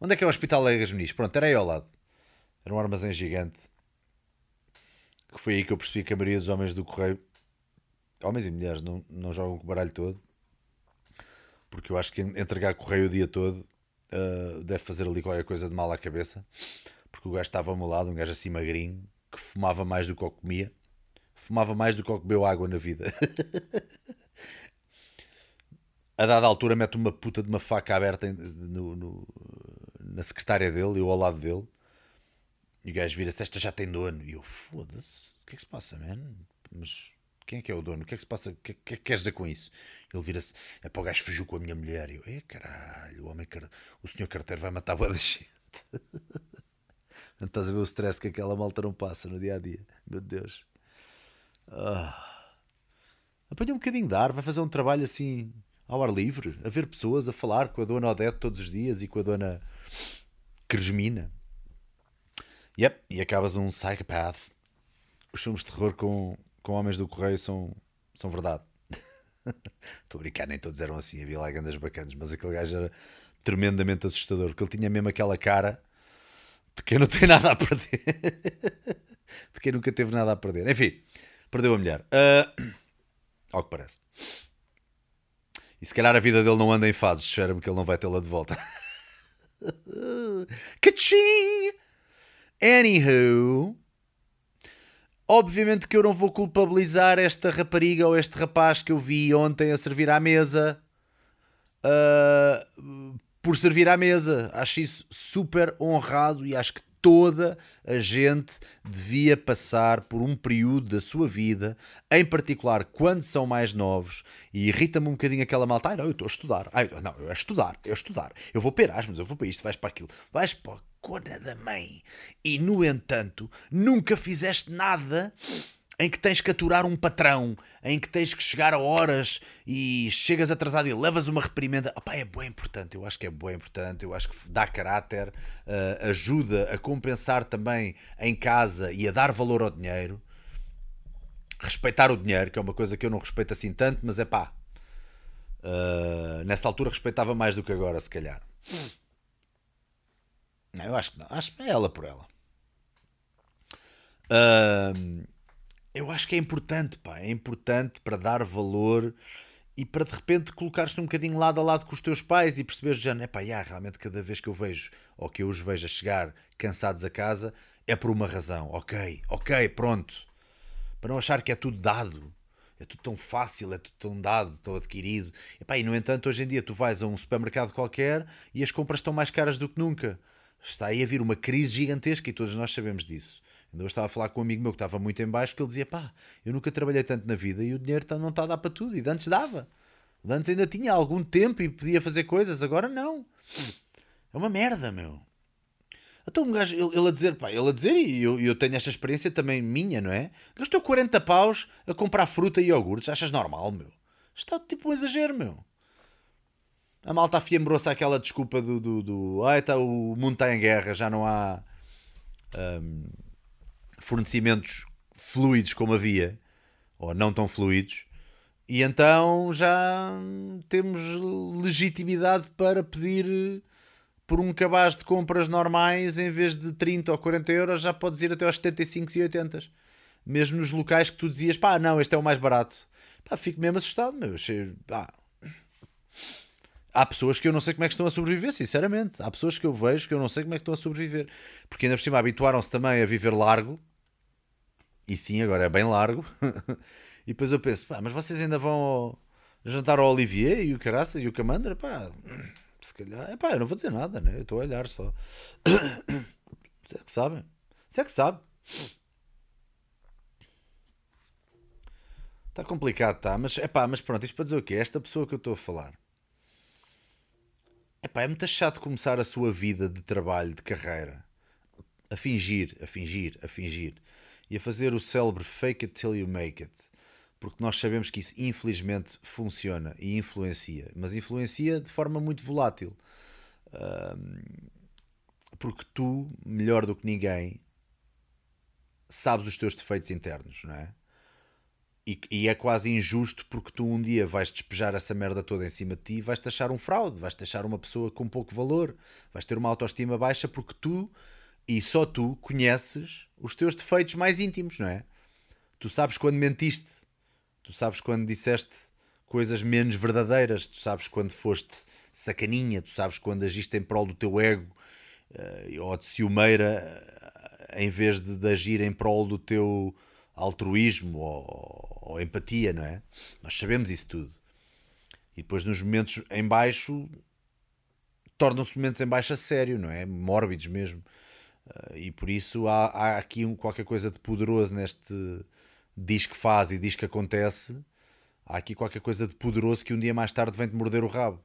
[0.00, 1.12] Onde é que é o Hospital Legas Muniz?
[1.12, 1.86] Pronto, era aí ao lado.
[2.64, 3.58] Era um armazém gigante.
[5.32, 7.20] Que foi aí que eu percebi que a maioria dos homens do Correio,
[8.22, 10.20] homens e mulheres, não, não jogam com o baralho todo.
[11.70, 13.66] Porque eu acho que entregar correio o dia todo
[14.12, 16.44] uh, deve fazer ali qualquer coisa de mal à cabeça.
[17.10, 20.30] Porque o gajo estava ao um gajo assim magrinho, que fumava mais do que eu
[20.30, 20.72] comia
[21.48, 23.12] fumava mais do que bebeu água na vida.
[26.16, 29.26] a dada altura mete uma puta de uma faca aberta no, no,
[29.98, 31.66] na secretária dele, eu ao lado dele.
[32.84, 34.22] E o gajo vira-se, esta já tem dono.
[34.22, 36.34] E eu, foda-se, o que é que se passa, man?
[36.70, 37.10] Mas
[37.46, 38.02] quem é que é o dono?
[38.02, 38.50] O que é que se passa?
[38.50, 39.70] O que, é que, que queres dizer com isso?
[40.12, 42.10] Ele vira-se, é para o gajo fugiu com a minha mulher.
[42.10, 43.46] E eu, é caralho, o homem,
[44.02, 45.48] o senhor carteiro vai matar boa da gente.
[47.40, 49.80] Estás a ver o stress que aquela malta não passa no dia a dia.
[50.06, 50.68] Meu Deus.
[51.70, 52.24] Ah.
[53.50, 55.52] Apanha um bocadinho de ar, vai fazer um trabalho assim
[55.86, 59.00] ao ar livre, a ver pessoas, a falar com a dona Odete todos os dias
[59.00, 59.60] e com a dona
[60.68, 61.32] Cresmina.
[62.78, 64.38] Yep, e acabas um psychopath.
[65.32, 67.74] Os filmes de terror com, com homens do correio são,
[68.14, 68.62] são verdade.
[70.04, 72.92] Estou a brincar, nem todos eram assim, havia lá grandes bacanas, mas aquele gajo era
[73.42, 75.82] tremendamente assustador, porque ele tinha mesmo aquela cara
[76.76, 78.04] de quem não tem nada a perder.
[79.54, 80.68] de quem nunca teve nada a perder.
[80.68, 81.00] Enfim,
[81.50, 82.04] Perdeu a mulher.
[82.12, 82.72] Uh,
[83.52, 83.98] ao que parece.
[85.80, 87.24] E se calhar a vida dele não anda em fases.
[87.24, 88.58] Cheira-me que ele não vai tê-la de volta.
[90.80, 91.72] Caching!
[92.60, 93.76] Anywho.
[95.26, 99.72] Obviamente que eu não vou culpabilizar esta rapariga ou este rapaz que eu vi ontem
[99.72, 100.82] a servir à mesa
[101.84, 104.50] uh, por servir à mesa.
[104.54, 108.52] Acho isso super honrado e acho que toda a gente
[108.84, 111.76] devia passar por um período da sua vida,
[112.10, 116.12] em particular quando são mais novos, e irrita-me um bocadinho aquela malta, ai não, eu
[116.12, 119.18] estou a estudar, ai não, eu a estudar, eu a estudar, eu vou para Erasmus,
[119.18, 122.02] eu vou para isto, vais para aquilo, vais para a cona da mãe,
[122.44, 125.32] e no entanto, nunca fizeste nada
[125.98, 130.08] em que tens que aturar um patrão, em que tens que chegar a horas e
[130.12, 133.56] chegas atrasado e levas uma reprimenda, opá, é bem importante, eu acho que é bem
[133.56, 139.10] importante, eu acho que dá caráter, uh, ajuda a compensar também em casa e a
[139.10, 140.22] dar valor ao dinheiro,
[141.58, 144.24] respeitar o dinheiro, que é uma coisa que eu não respeito assim tanto, mas é
[144.24, 144.52] pá,
[145.64, 148.40] uh, nessa altura respeitava mais do que agora, se calhar.
[150.72, 152.24] Não, eu acho que não, acho que é ela por ela.
[154.30, 155.26] Uh,
[155.98, 159.12] eu acho que é importante, pá, é importante para dar valor
[159.76, 162.62] e para de repente colocares-te um bocadinho lado a lado com os teus pais e
[162.62, 165.86] perceberes já, é pá, realmente cada vez que eu vejo ou que eu os vejo
[165.86, 167.52] a chegar cansados a casa
[167.84, 170.14] é por uma razão, ok, ok, pronto,
[171.00, 172.32] para não achar que é tudo dado,
[172.78, 175.32] é tudo tão fácil, é tudo tão dado, tão adquirido.
[175.60, 178.62] E, pá, e no entanto, hoje em dia tu vais a um supermercado qualquer e
[178.62, 180.16] as compras estão mais caras do que nunca.
[180.62, 183.42] Está aí a vir uma crise gigantesca e todos nós sabemos disso.
[183.72, 185.62] Ainda hoje estava a falar com um amigo meu que estava muito em baixo, que
[185.62, 186.12] ele dizia: pá,
[186.44, 188.70] eu nunca trabalhei tanto na vida e o dinheiro tá, não está a dar para
[188.70, 188.96] tudo.
[188.96, 189.68] E de antes dava.
[190.24, 193.24] De antes ainda tinha algum tempo e podia fazer coisas, agora não.
[194.32, 195.20] É uma merda, meu.
[196.26, 198.76] Então um gajo, ele, ele a dizer, pá, ele a dizer, e eu, eu tenho
[198.76, 200.30] esta experiência também minha, não é?
[200.54, 203.90] Gastou 40 paus a comprar fruta e iogurtes, achas normal, meu?
[204.34, 205.64] Está tipo um exagero, meu.
[207.02, 210.92] A malta afiembrou-se àquela desculpa do, do, do ah, tá, o mundo está em guerra,
[210.92, 211.62] já não há.
[212.54, 213.04] Um,
[213.98, 216.38] fornecimentos fluidos como havia,
[216.98, 218.04] ou não tão fluidos,
[218.68, 220.12] e então já
[220.68, 221.00] temos
[221.62, 223.62] legitimidade para pedir
[224.26, 228.20] por um cabaz de compras normais, em vez de 30 ou 40 euros, já podes
[228.20, 229.62] ir até aos 75 e 80.
[230.26, 232.76] Mesmo nos locais que tu dizias, pá, não, este é o mais barato.
[233.26, 234.36] Pá, fico mesmo assustado, meu.
[234.86, 235.10] Pá.
[236.92, 239.22] Há pessoas que eu não sei como é que estão a sobreviver, sinceramente.
[239.22, 241.26] Há pessoas que eu vejo que eu não sei como é que estão a sobreviver.
[241.70, 243.80] Porque ainda por cima habituaram-se também a viver largo
[245.08, 246.24] e sim, agora é bem largo.
[247.26, 249.16] e depois eu penso, pá, mas vocês ainda vão
[249.64, 251.74] jantar ao Olivier e o Caraça e o Camandra?
[251.74, 252.12] Pá,
[252.82, 253.30] se calhar.
[253.30, 254.36] É pá, eu não vou dizer nada, né?
[254.36, 255.12] Eu estou a olhar só.
[256.86, 257.44] Você é que sabe.
[257.88, 258.38] Você é que sabe.
[262.50, 263.38] Está complicado, tá?
[263.38, 264.74] Mas, epá, mas pronto, isto para dizer o quê?
[264.74, 265.94] Esta pessoa que eu estou a falar.
[268.02, 271.24] Epá, é muito chato começar a sua vida de trabalho, de carreira,
[272.10, 273.94] a fingir, a fingir, a fingir
[274.50, 276.72] e a fazer o célebre fake it till you make it.
[277.40, 282.96] Porque nós sabemos que isso infelizmente funciona e influencia, mas influencia de forma muito volátil.
[285.58, 287.60] porque tu, melhor do que ninguém,
[289.08, 290.94] sabes os teus defeitos internos, não é?
[292.06, 295.68] E, e, é quase injusto porque tu um dia vais despejar essa merda toda em
[295.68, 298.96] cima de ti e vais-te achar um fraude, vais-te achar uma pessoa com pouco valor,
[299.30, 301.12] vais ter uma autoestima baixa porque tu
[301.66, 305.04] e só tu conheces os teus defeitos mais íntimos, não é?
[305.78, 306.88] Tu sabes quando mentiste,
[307.62, 308.74] tu sabes quando disseste
[309.26, 311.76] coisas menos verdadeiras, tu sabes quando foste
[312.12, 314.74] sacaninha, tu sabes quando agiste em prol do teu ego
[315.30, 317.02] uh, ou de ciumeira
[317.70, 319.94] uh, em vez de, de, agir em prol do teu
[320.34, 323.02] altruísmo ou, ou empatia, não é?
[323.42, 324.32] Nós sabemos isso tudo.
[325.36, 327.08] E depois nos momentos em baixo
[328.36, 330.06] tornam-se momentos em baixo a sério, não é?
[330.06, 331.02] Mórbidos mesmo.
[331.68, 335.44] Uh, e por isso há, há aqui um, qualquer coisa de poderoso neste
[335.96, 337.76] diz que faz e diz que acontece.
[338.46, 341.40] Há aqui qualquer coisa de poderoso que um dia mais tarde vem-te morder o rabo.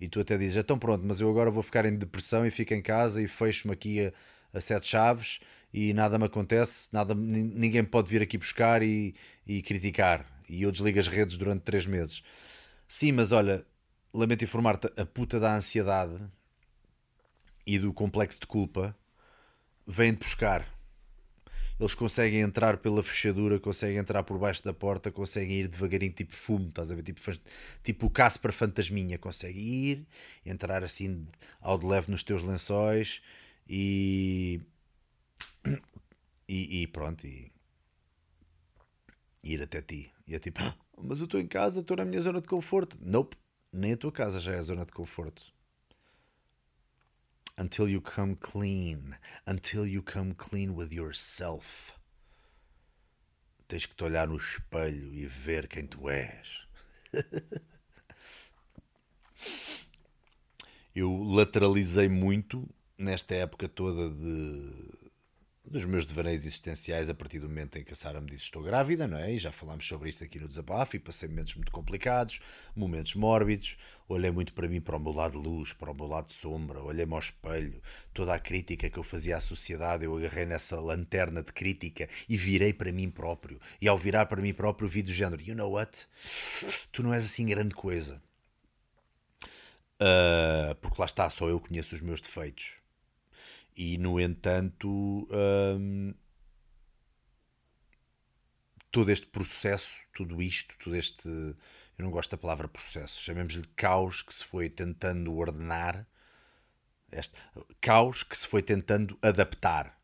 [0.00, 2.74] E tu até dizes, então pronto, mas eu agora vou ficar em depressão e fico
[2.74, 4.12] em casa e fecho-me aqui a,
[4.54, 5.40] a, sete chaves
[5.72, 9.14] e nada me acontece, nada, ninguém pode vir aqui buscar e,
[9.46, 10.26] e criticar.
[10.48, 12.22] E eu desligo as redes durante três meses.
[12.88, 13.64] Sim, mas olha,
[14.12, 16.18] lamento informar-te, a puta da ansiedade
[17.66, 18.96] e do complexo de culpa
[19.90, 20.66] vêm-te buscar.
[21.78, 26.34] Eles conseguem entrar pela fechadura, conseguem entrar por baixo da porta, conseguem ir devagarinho, tipo
[26.34, 27.02] fumo, estás a ver?
[27.02, 27.20] Tipo,
[27.82, 30.06] tipo o Casper Fantasminha, consegue ir,
[30.44, 31.26] entrar assim
[31.60, 33.22] ao de leve nos teus lençóis
[33.68, 34.60] e.
[36.46, 37.50] E, e pronto, e,
[39.42, 40.12] ir até ti.
[40.26, 42.98] E é tipo, ah, mas eu estou em casa, estou na minha zona de conforto.
[43.00, 43.36] Nope,
[43.72, 45.52] nem a tua casa já é a zona de conforto
[47.58, 51.92] until you come clean, until you come clean with yourself.
[53.68, 56.66] Tens que te olhar no espelho e ver quem tu és.
[60.94, 64.72] Eu lateralizei muito nesta época toda de,
[65.70, 68.60] dos meus devaneios existenciais a partir do momento em que a Sara me disse estou
[68.60, 69.32] grávida, não é?
[69.32, 72.40] E já falámos sobre isto aqui no desabafo e passei momentos muito complicados,
[72.74, 73.76] momentos mórbidos,
[74.08, 76.32] olhei muito para mim, para o meu lado de luz, para o meu lado de
[76.32, 77.80] sombra, olhei-me ao espelho,
[78.12, 82.36] toda a crítica que eu fazia à sociedade, eu agarrei nessa lanterna de crítica e
[82.36, 83.60] virei para mim próprio.
[83.80, 86.04] E ao virar para mim próprio vi do género, you know what?
[86.90, 88.20] Tu não és assim grande coisa.
[90.02, 92.79] Uh, porque lá está, só eu conheço os meus defeitos
[93.80, 96.12] e, no entanto, hum,
[98.90, 101.26] todo este processo, tudo isto, todo este.
[101.26, 106.06] Eu não gosto da palavra processo, chamemos-lhe caos que se foi tentando ordenar,
[107.10, 107.34] este
[107.80, 109.98] caos que se foi tentando adaptar,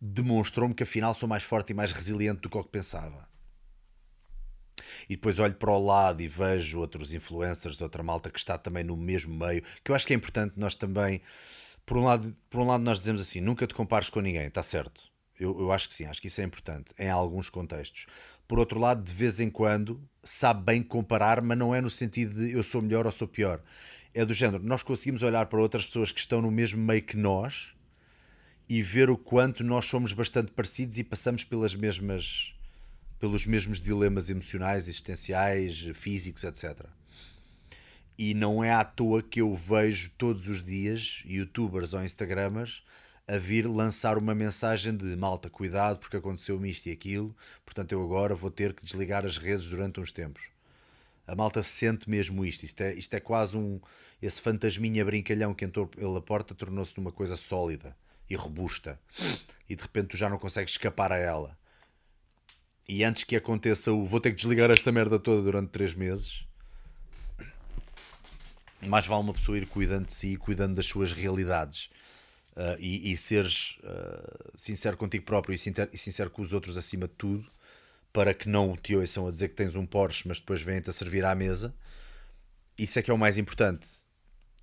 [0.00, 3.28] demonstrou-me que afinal sou mais forte e mais resiliente do que o que pensava.
[5.08, 8.84] E depois olho para o lado e vejo outros influencers, outra malta que está também
[8.84, 11.20] no mesmo meio, que eu acho que é importante nós também
[11.86, 14.62] por um lado, por um lado nós dizemos assim, nunca te compares com ninguém, está
[14.62, 15.04] certo.
[15.38, 18.06] Eu, eu acho que sim, acho que isso é importante, em alguns contextos.
[18.48, 22.34] Por outro lado, de vez em quando, sabe bem comparar, mas não é no sentido
[22.34, 23.62] de eu sou melhor ou sou pior.
[24.12, 27.16] É do género, nós conseguimos olhar para outras pessoas que estão no mesmo meio que
[27.16, 27.74] nós
[28.68, 32.52] e ver o quanto nós somos bastante parecidos e passamos pelas mesmas
[33.18, 36.86] pelos mesmos dilemas emocionais, existenciais, físicos, etc.
[38.18, 42.82] E não é à toa que eu vejo todos os dias youtubers ou instagramers
[43.28, 48.02] a vir lançar uma mensagem de malta, cuidado porque aconteceu-me isto e aquilo, portanto eu
[48.02, 50.42] agora vou ter que desligar as redes durante uns tempos.
[51.26, 52.64] A malta sente mesmo isto.
[52.64, 53.80] Isto é, isto é quase um.
[54.22, 57.96] Esse fantasminha brincalhão que entrou pela porta tornou-se numa coisa sólida
[58.30, 58.98] e robusta.
[59.68, 61.58] E de repente tu já não consegues escapar a ela.
[62.88, 66.45] E antes que aconteça o vou ter que desligar esta merda toda durante três meses,
[68.88, 71.90] mais vale uma pessoa ir cuidando de si, cuidando das suas realidades.
[72.56, 76.78] Uh, e, e, seres uh, sincero contigo próprio e sincero, e sincero, com os outros
[76.78, 77.50] acima de tudo,
[78.12, 80.92] para que não te ouçam a dizer que tens um Porsche, mas depois vêm-te a
[80.92, 81.74] servir à mesa.
[82.78, 83.86] Isso é que é o mais importante.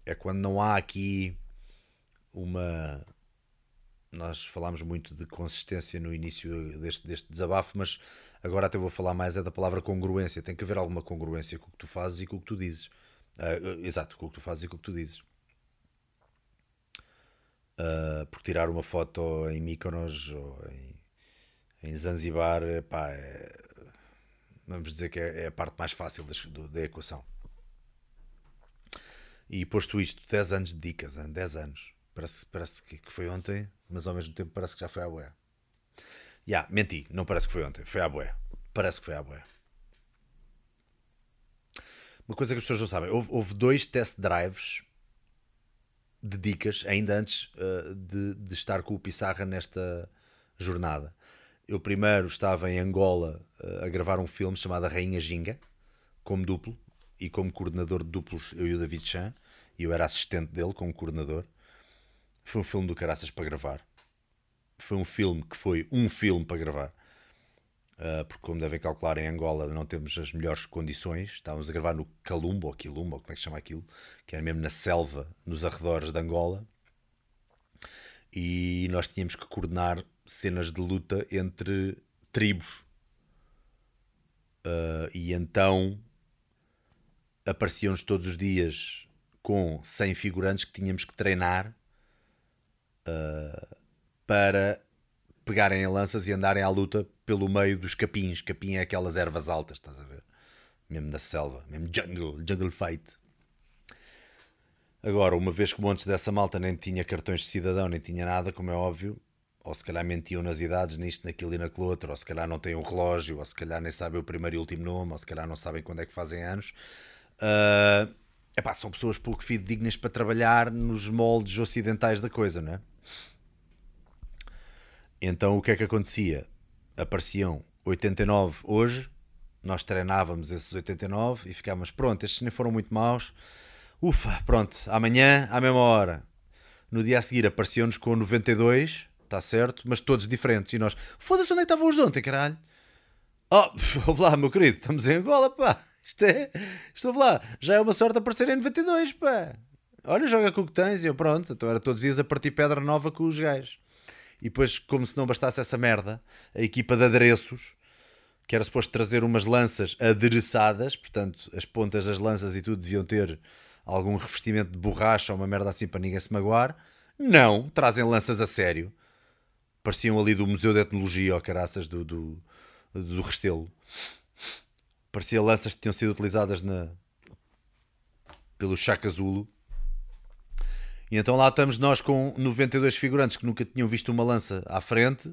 [0.06, 1.38] É quando não há aqui
[2.34, 3.06] uma.
[4.12, 8.00] Nós falámos muito de consistência no início deste, deste desabafo, mas
[8.44, 10.42] agora até vou falar mais é da palavra congruência.
[10.42, 12.58] Tem que haver alguma congruência com o que tu fazes e com o que tu
[12.58, 12.90] dizes.
[13.38, 15.20] Uh, exato, com o que tu fazes e com o que tu dizes.
[17.80, 23.52] Uh, por tirar uma foto em Mykonos ou em, em Zanzibar, pá, é,
[24.68, 27.26] vamos dizer que é, é, a parte mais fácil das, do, da equação.
[29.50, 31.94] E posto isto, 10 anos de dicas, 10 anos.
[32.14, 35.10] Parece, parece que, que, foi ontem, mas ao mesmo tempo parece que já foi à
[35.10, 35.26] boé.
[35.26, 35.34] Já,
[36.48, 38.36] yeah, menti, não parece que foi ontem, foi à boé.
[38.74, 39.44] Parece que foi à boé.
[42.28, 44.84] Uma coisa que as pessoas não sabem: houve, houve dois test drives
[46.22, 50.10] de dicas, ainda antes uh, de, de, estar com o Pissarra nesta
[50.58, 51.14] jornada.
[51.68, 55.60] Eu primeiro estava em Angola uh, a gravar um filme chamado A Rainha Ginga,
[56.24, 56.78] como duplo,
[57.20, 59.34] e como coordenador de duplos, eu e o David Chan,
[59.78, 61.44] e eu era assistente dele como coordenador.
[62.44, 63.82] Foi um filme do caraças para gravar.
[64.78, 66.94] Foi um filme que foi um filme para gravar.
[67.94, 71.32] Uh, porque, como devem calcular, em Angola não temos as melhores condições.
[71.32, 73.86] Estávamos a gravar no Calumbo, ou Quilumbo, como é que chama aquilo,
[74.26, 76.66] que era mesmo na selva, nos arredores de Angola.
[78.32, 81.98] E nós tínhamos que coordenar cenas de luta entre
[82.32, 82.84] tribos.
[84.66, 86.00] Uh, e então
[87.46, 89.08] apareciam-nos todos os dias
[89.42, 91.76] com 100 figurantes que tínhamos que treinar
[93.08, 93.76] uh,
[94.26, 94.82] para
[95.46, 98.42] pegarem em lanças e andarem à luta pelo meio dos capins.
[98.42, 100.24] Capim é aquelas ervas altas, estás a ver?
[100.90, 103.04] Mesmo na selva, mesmo jungle, jungle fight.
[105.02, 108.54] Agora, uma vez que antes dessa malta nem tinha cartões de cidadão, nem tinha nada,
[108.54, 109.20] como é óbvio,
[109.62, 112.58] ou se calhar mentiam nas idades, nisto, naquilo e naquilo outro, ou se calhar não
[112.58, 115.26] têm um relógio, ou se calhar nem sabem o primeiro e último nome, ou se
[115.26, 116.74] calhar não sabem quando é que fazem anos.
[117.36, 118.14] Uh,
[118.56, 122.82] epá, são pessoas pouco fidedignas para trabalhar nos moldes ocidentais da coisa, não é?
[125.26, 126.46] Então o que é que acontecia?
[126.98, 129.10] Apareciam 89 hoje,
[129.64, 133.34] nós treinávamos esses 89 e ficávamos, pronto, estes nem foram muito maus.
[134.02, 136.24] Ufa, pronto, amanhã, à mesma hora.
[136.92, 140.74] No dia a seguir apareciam-nos com 92, está certo, mas todos diferentes.
[140.74, 142.58] E nós, foda-se, onde é que estavam os de ontem, caralho?
[143.50, 143.72] Oh,
[144.22, 145.82] lá, meu querido, estamos em Angola, pá.
[146.04, 146.52] Isto é,
[146.94, 149.56] estou lá, já é uma sorte aparecer em 92, pá.
[150.04, 152.26] Olha, joga com o que tens e eu, pronto, então era todos os dias a
[152.26, 153.82] partir pedra nova com os gajos.
[154.44, 156.22] E depois, como se não bastasse essa merda,
[156.54, 157.72] a equipa de adereços,
[158.46, 163.06] que era suposto trazer umas lanças adereçadas, portanto, as pontas das lanças e tudo deviam
[163.06, 163.40] ter
[163.86, 166.76] algum revestimento de borracha ou uma merda assim para ninguém se magoar.
[167.18, 168.92] Não, trazem lanças a sério.
[169.82, 172.38] pareciam ali do Museu de Etnologia ou caraças do, do,
[172.94, 173.72] do Restelo.
[175.10, 176.90] Parecia lanças que tinham sido utilizadas na,
[178.58, 179.48] pelo Chaka Zulu.
[181.14, 184.82] E então lá estamos nós com 92 figurantes que nunca tinham visto uma lança à
[184.82, 185.32] frente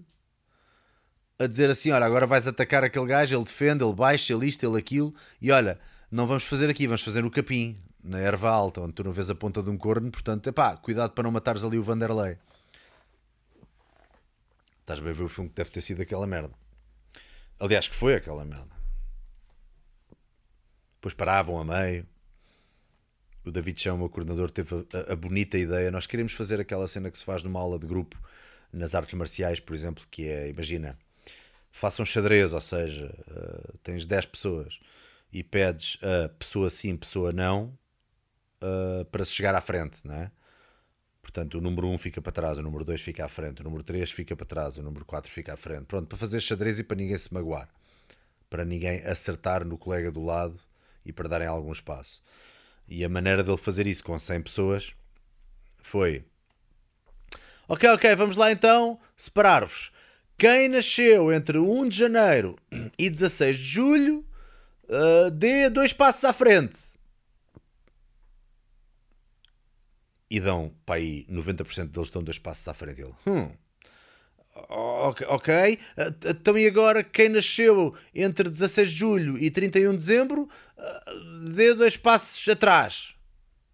[1.39, 4.62] a dizer assim: olha, agora vais atacar aquele gajo, ele defende, ele baixa, ele isto,
[4.62, 8.83] ele aquilo, e olha, não vamos fazer aqui, vamos fazer no capim, na erva alta,
[8.83, 11.64] onde tu não vês a ponta de um corno, portanto, epá, cuidado para não matares
[11.64, 12.37] ali o Vanderlei.
[14.83, 16.53] Estás bem a ver o filme que deve ter sido aquela merda.
[17.59, 18.76] Aliás, que foi aquela merda.
[20.97, 22.07] Depois paravam a meio.
[23.45, 25.91] O David Chão, o meu coordenador, teve a, a, bonita ideia.
[25.91, 28.20] Nós queremos fazer aquela cena que se faz numa aula de grupo
[28.72, 30.99] nas artes marciais, por exemplo, que é, imagina,
[31.72, 34.78] façam xadrez, ou seja, uh, tens 10 pessoas
[35.32, 37.76] e pedes a pessoa sim, pessoa não,
[38.62, 40.30] uh, para se chegar à frente, não é?
[41.22, 43.82] Portanto, o número 1 fica para trás, o número 2 fica à frente, o número
[43.82, 45.84] 3 fica para trás, o número 4 fica à frente.
[45.84, 47.68] Pronto, para fazer xadrez e para ninguém se magoar.
[48.49, 50.59] Para ninguém acertar no colega do lado
[51.05, 52.22] e para darem algum espaço.
[52.91, 54.93] E a maneira dele fazer isso com 100 pessoas
[55.78, 56.24] foi:
[57.68, 59.93] Ok, ok, vamos lá então separar-vos.
[60.36, 62.59] Quem nasceu entre 1 de janeiro
[62.99, 64.26] e 16 de julho,
[64.88, 66.80] uh, dê dois passos à frente.
[70.28, 73.03] E dão para aí 90% deles dão dois passos à frente.
[73.03, 73.51] Ele, hum,
[74.68, 75.78] Ok, ok.
[76.24, 80.48] Então e agora quem nasceu entre 16 de julho e 31 de dezembro
[81.54, 83.14] dê dois passos atrás.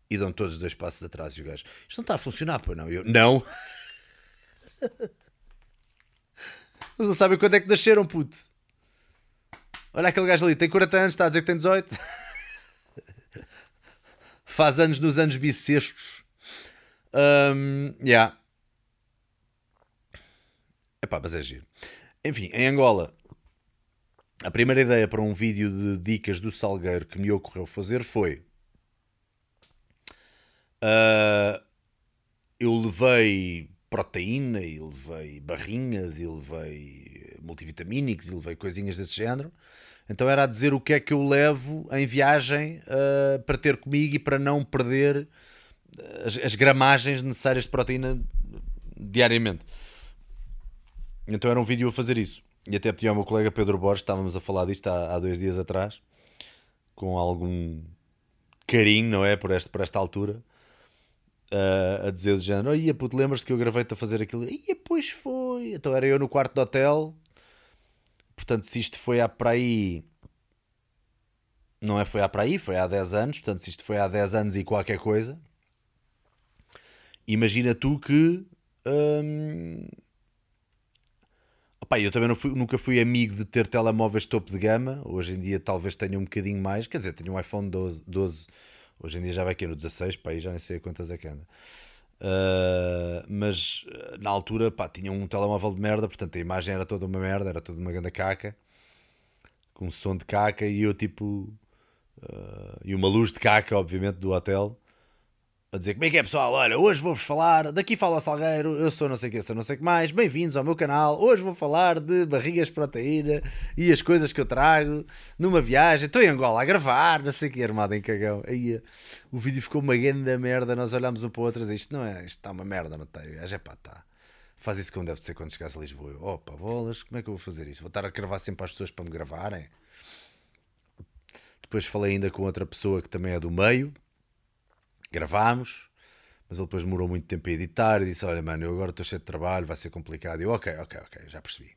[0.08, 1.64] E dão todos dois passos atrás e o gajo.
[1.88, 2.88] Isto não está a funcionar, pois não?
[2.88, 3.44] Eu, não.
[6.96, 8.36] Mas não sabem quando é que nasceram, puto.
[9.92, 11.90] Olha aquele gajo ali, tem 40 anos, está a dizer que tem 18.
[14.44, 16.22] Faz anos nos anos bissextos.
[17.12, 18.36] Um, yeah.
[21.02, 21.66] Epá, mas é giro.
[22.24, 23.14] Enfim, em Angola,
[24.42, 28.42] a primeira ideia para um vídeo de dicas do Salgueiro que me ocorreu fazer foi.
[30.82, 31.60] Uh,
[32.58, 39.52] eu levei proteína e levei barrinhas e levei multivitamínicos e levei coisinhas desse género.
[40.08, 43.76] Então era a dizer o que é que eu levo em viagem uh, para ter
[43.76, 45.28] comigo e para não perder
[46.24, 48.20] as, as gramagens necessárias de proteína
[48.96, 49.64] diariamente.
[51.26, 52.42] Então era um vídeo a fazer isso.
[52.68, 55.38] E até pedi ao meu colega Pedro Borges, estávamos a falar disto há, há dois
[55.38, 56.00] dias atrás,
[56.94, 57.80] com algum
[58.66, 59.36] carinho, não é?
[59.36, 60.42] Por esta, por esta altura,
[61.52, 64.44] uh, a dizer do género: Ia, puto, lembras que eu gravei-te a fazer aquilo?
[64.44, 65.74] Ia, pois foi.
[65.74, 67.14] Então era eu no quarto do hotel.
[68.34, 70.04] Portanto, se isto foi há para aí.
[71.80, 73.38] Não é foi há para aí, foi há 10 anos.
[73.38, 75.38] Portanto, se isto foi há 10 anos e qualquer coisa,
[77.26, 78.44] imagina tu que.
[78.86, 79.88] Hum,
[81.80, 85.00] Opa, eu também fui, nunca fui amigo de ter telemóveis topo de gama.
[85.04, 86.86] Hoje em dia talvez tenha um bocadinho mais.
[86.86, 88.02] Quer dizer, tenho um iPhone 12.
[88.06, 88.46] 12
[88.98, 91.18] hoje em dia já vai aqui no 16, pá, aí já nem sei quantas é
[91.18, 91.46] que anda.
[92.18, 96.86] Uh, mas ah, na altura, pá, tinha um telemóvel de merda, portanto a imagem era
[96.86, 98.56] toda uma merda, era toda uma grande caca,
[99.74, 101.52] com um som de caca e eu tipo.
[102.22, 104.78] Uh, e uma luz de caca, obviamente, do hotel
[105.72, 108.76] a dizer como é que é pessoal, olha, hoje vou-vos falar, daqui fala o Salgueiro,
[108.76, 110.76] eu sou não sei o que, sou não sei o que mais, bem-vindos ao meu
[110.76, 113.42] canal, hoje vou falar de barrigas de proteína
[113.76, 115.04] e as coisas que eu trago
[115.36, 118.80] numa viagem, estou em Angola a gravar, não sei o que, armado em cagão, aí
[119.32, 122.04] o vídeo ficou uma grande merda, nós olhámos um para o outro e isto não
[122.04, 124.04] é, isto está uma merda, não está, é pá, está.
[124.56, 126.12] Faz isso como deve ser quando chegasse a Lisboa.
[126.12, 127.80] Eu, opa, bolas, como é que eu vou fazer isto?
[127.82, 129.66] Vou estar a gravar sempre as pessoas para me gravarem?
[131.60, 133.92] Depois falei ainda com outra pessoa que também é do meio,
[135.16, 135.88] gravámos,
[136.48, 139.04] mas ele depois demorou muito tempo a editar e disse: Olha, mano, eu agora estou
[139.04, 140.40] cheio de trabalho, vai ser complicado.
[140.40, 141.74] E eu, ok, ok, ok, já percebi.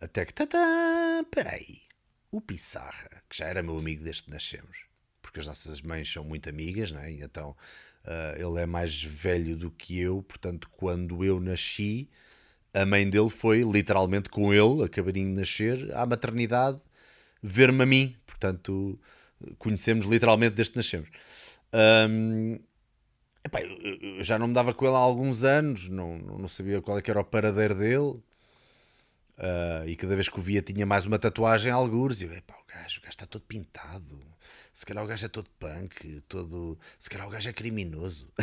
[0.00, 1.82] Até que, tadã, peraí,
[2.30, 4.86] o Pissarra, que já era meu amigo desde que nascemos,
[5.20, 7.12] porque as nossas mães são muito amigas, né?
[7.12, 7.56] E então
[8.04, 12.08] uh, ele é mais velho do que eu, portanto, quando eu nasci,
[12.72, 16.80] a mãe dele foi literalmente com ele, acabadinho de nascer, à maternidade,
[17.42, 18.16] ver-me a mim.
[18.26, 18.98] Portanto,
[19.58, 21.08] conhecemos literalmente desde que nascemos.
[21.74, 22.58] Um,
[23.44, 23.60] epá,
[24.20, 27.20] já não me dava com ele há alguns anos, não, não sabia qual é era
[27.20, 28.22] o paradeiro dele.
[29.38, 32.20] Uh, e cada vez que o via tinha mais uma tatuagem a algures.
[32.20, 34.20] E eu, epá, o gajo, o gajo está todo pintado.
[34.72, 36.78] Se calhar o gajo é todo punk, todo.
[36.98, 38.28] Se calhar o gajo é criminoso.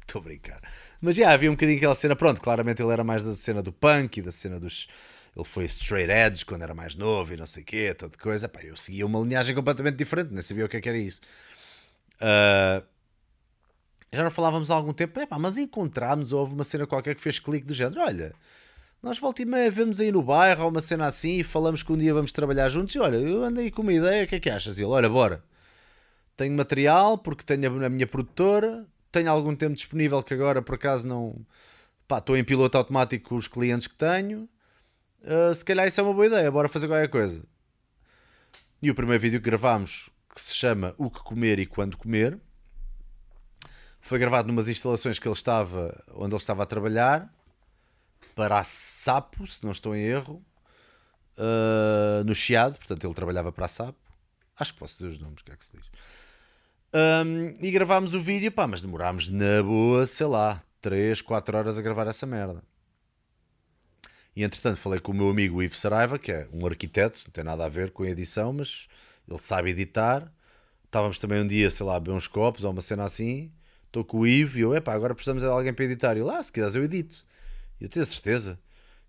[0.00, 0.60] Estou a brincar.
[1.00, 2.16] Mas já havia um bocadinho aquela cena.
[2.16, 4.88] Pronto, claramente ele era mais da cena do punk e da cena dos
[5.38, 8.48] ele foi straight edge quando era mais novo e não sei o quê, toda coisa.
[8.48, 11.20] Pá, eu seguia uma linhagem completamente diferente, nem sabia o que, é que era isso.
[12.20, 12.84] Uh,
[14.12, 17.38] Já não falávamos há algum tempo, epá, mas encontrámos, houve uma cena qualquer que fez
[17.38, 18.00] clique do género.
[18.00, 18.34] Olha,
[19.02, 21.96] nós volta e meia vemos aí no bairro uma cena assim e falamos que um
[21.96, 22.94] dia vamos trabalhar juntos.
[22.94, 24.78] E olha, eu andei com uma ideia, o que é que achas?
[24.78, 25.44] E ele, olha, bora.
[26.36, 31.06] Tenho material porque tenho a minha produtora, tenho algum tempo disponível que agora por acaso
[31.06, 31.36] não.
[32.08, 34.48] Pá, estou em piloto automático com os clientes que tenho.
[35.20, 37.44] Uh, se calhar isso é uma boa ideia, bora fazer qualquer coisa.
[38.80, 42.38] E o primeiro vídeo que gravámos, que se chama O que comer e quando comer,
[44.00, 47.32] foi gravado numas instalações que ele estava, onde ele estava a trabalhar,
[48.34, 50.42] para a Sapo, se não estou em erro,
[51.36, 53.98] uh, no Chiado, portanto ele trabalhava para a Sapo.
[54.56, 55.86] Acho que posso dizer os nomes, o que é que se diz.
[56.94, 61.78] Um, e gravámos o vídeo, pá, mas demorámos na boa, sei lá, 3, 4 horas
[61.78, 62.62] a gravar essa merda.
[64.38, 67.42] E entretanto falei com o meu amigo Ivo Saraiva, que é um arquiteto, não tem
[67.42, 68.86] nada a ver com edição, mas
[69.28, 70.32] ele sabe editar.
[70.84, 73.50] Estávamos também um dia, sei lá, a beber uns copos ou uma cena assim.
[73.86, 76.16] Estou com o Ivo e eu, epá, agora precisamos de alguém para editar.
[76.16, 77.16] E eu, ah, se quiseres eu edito.
[77.80, 78.56] E eu tenho certeza.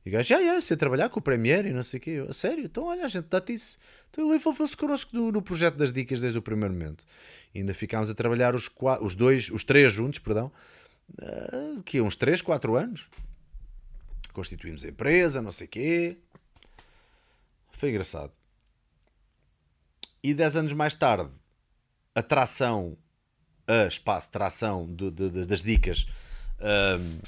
[0.03, 2.09] E o gajo, já, já, sei trabalhar com o Premiere e não sei o quê.
[2.09, 2.65] Eu, a sério?
[2.65, 3.77] Então olha, a gente dá-te isso.
[4.09, 7.05] Então ele envolveu-se connosco no, no, projeto das dicas desde o primeiro momento.
[7.53, 8.67] E ainda ficámos a trabalhar os,
[8.99, 10.51] os dois, os três juntos, perdão,
[11.21, 13.07] uh, que uns 3, 4 anos.
[14.39, 16.17] Constituímos a empresa, não sei quê.
[17.73, 18.31] Foi engraçado.
[20.23, 21.29] E 10 anos mais tarde,
[22.15, 22.97] a tração,
[23.67, 26.07] a espaço, tração de, de, de, das dicas.
[26.61, 27.19] Um,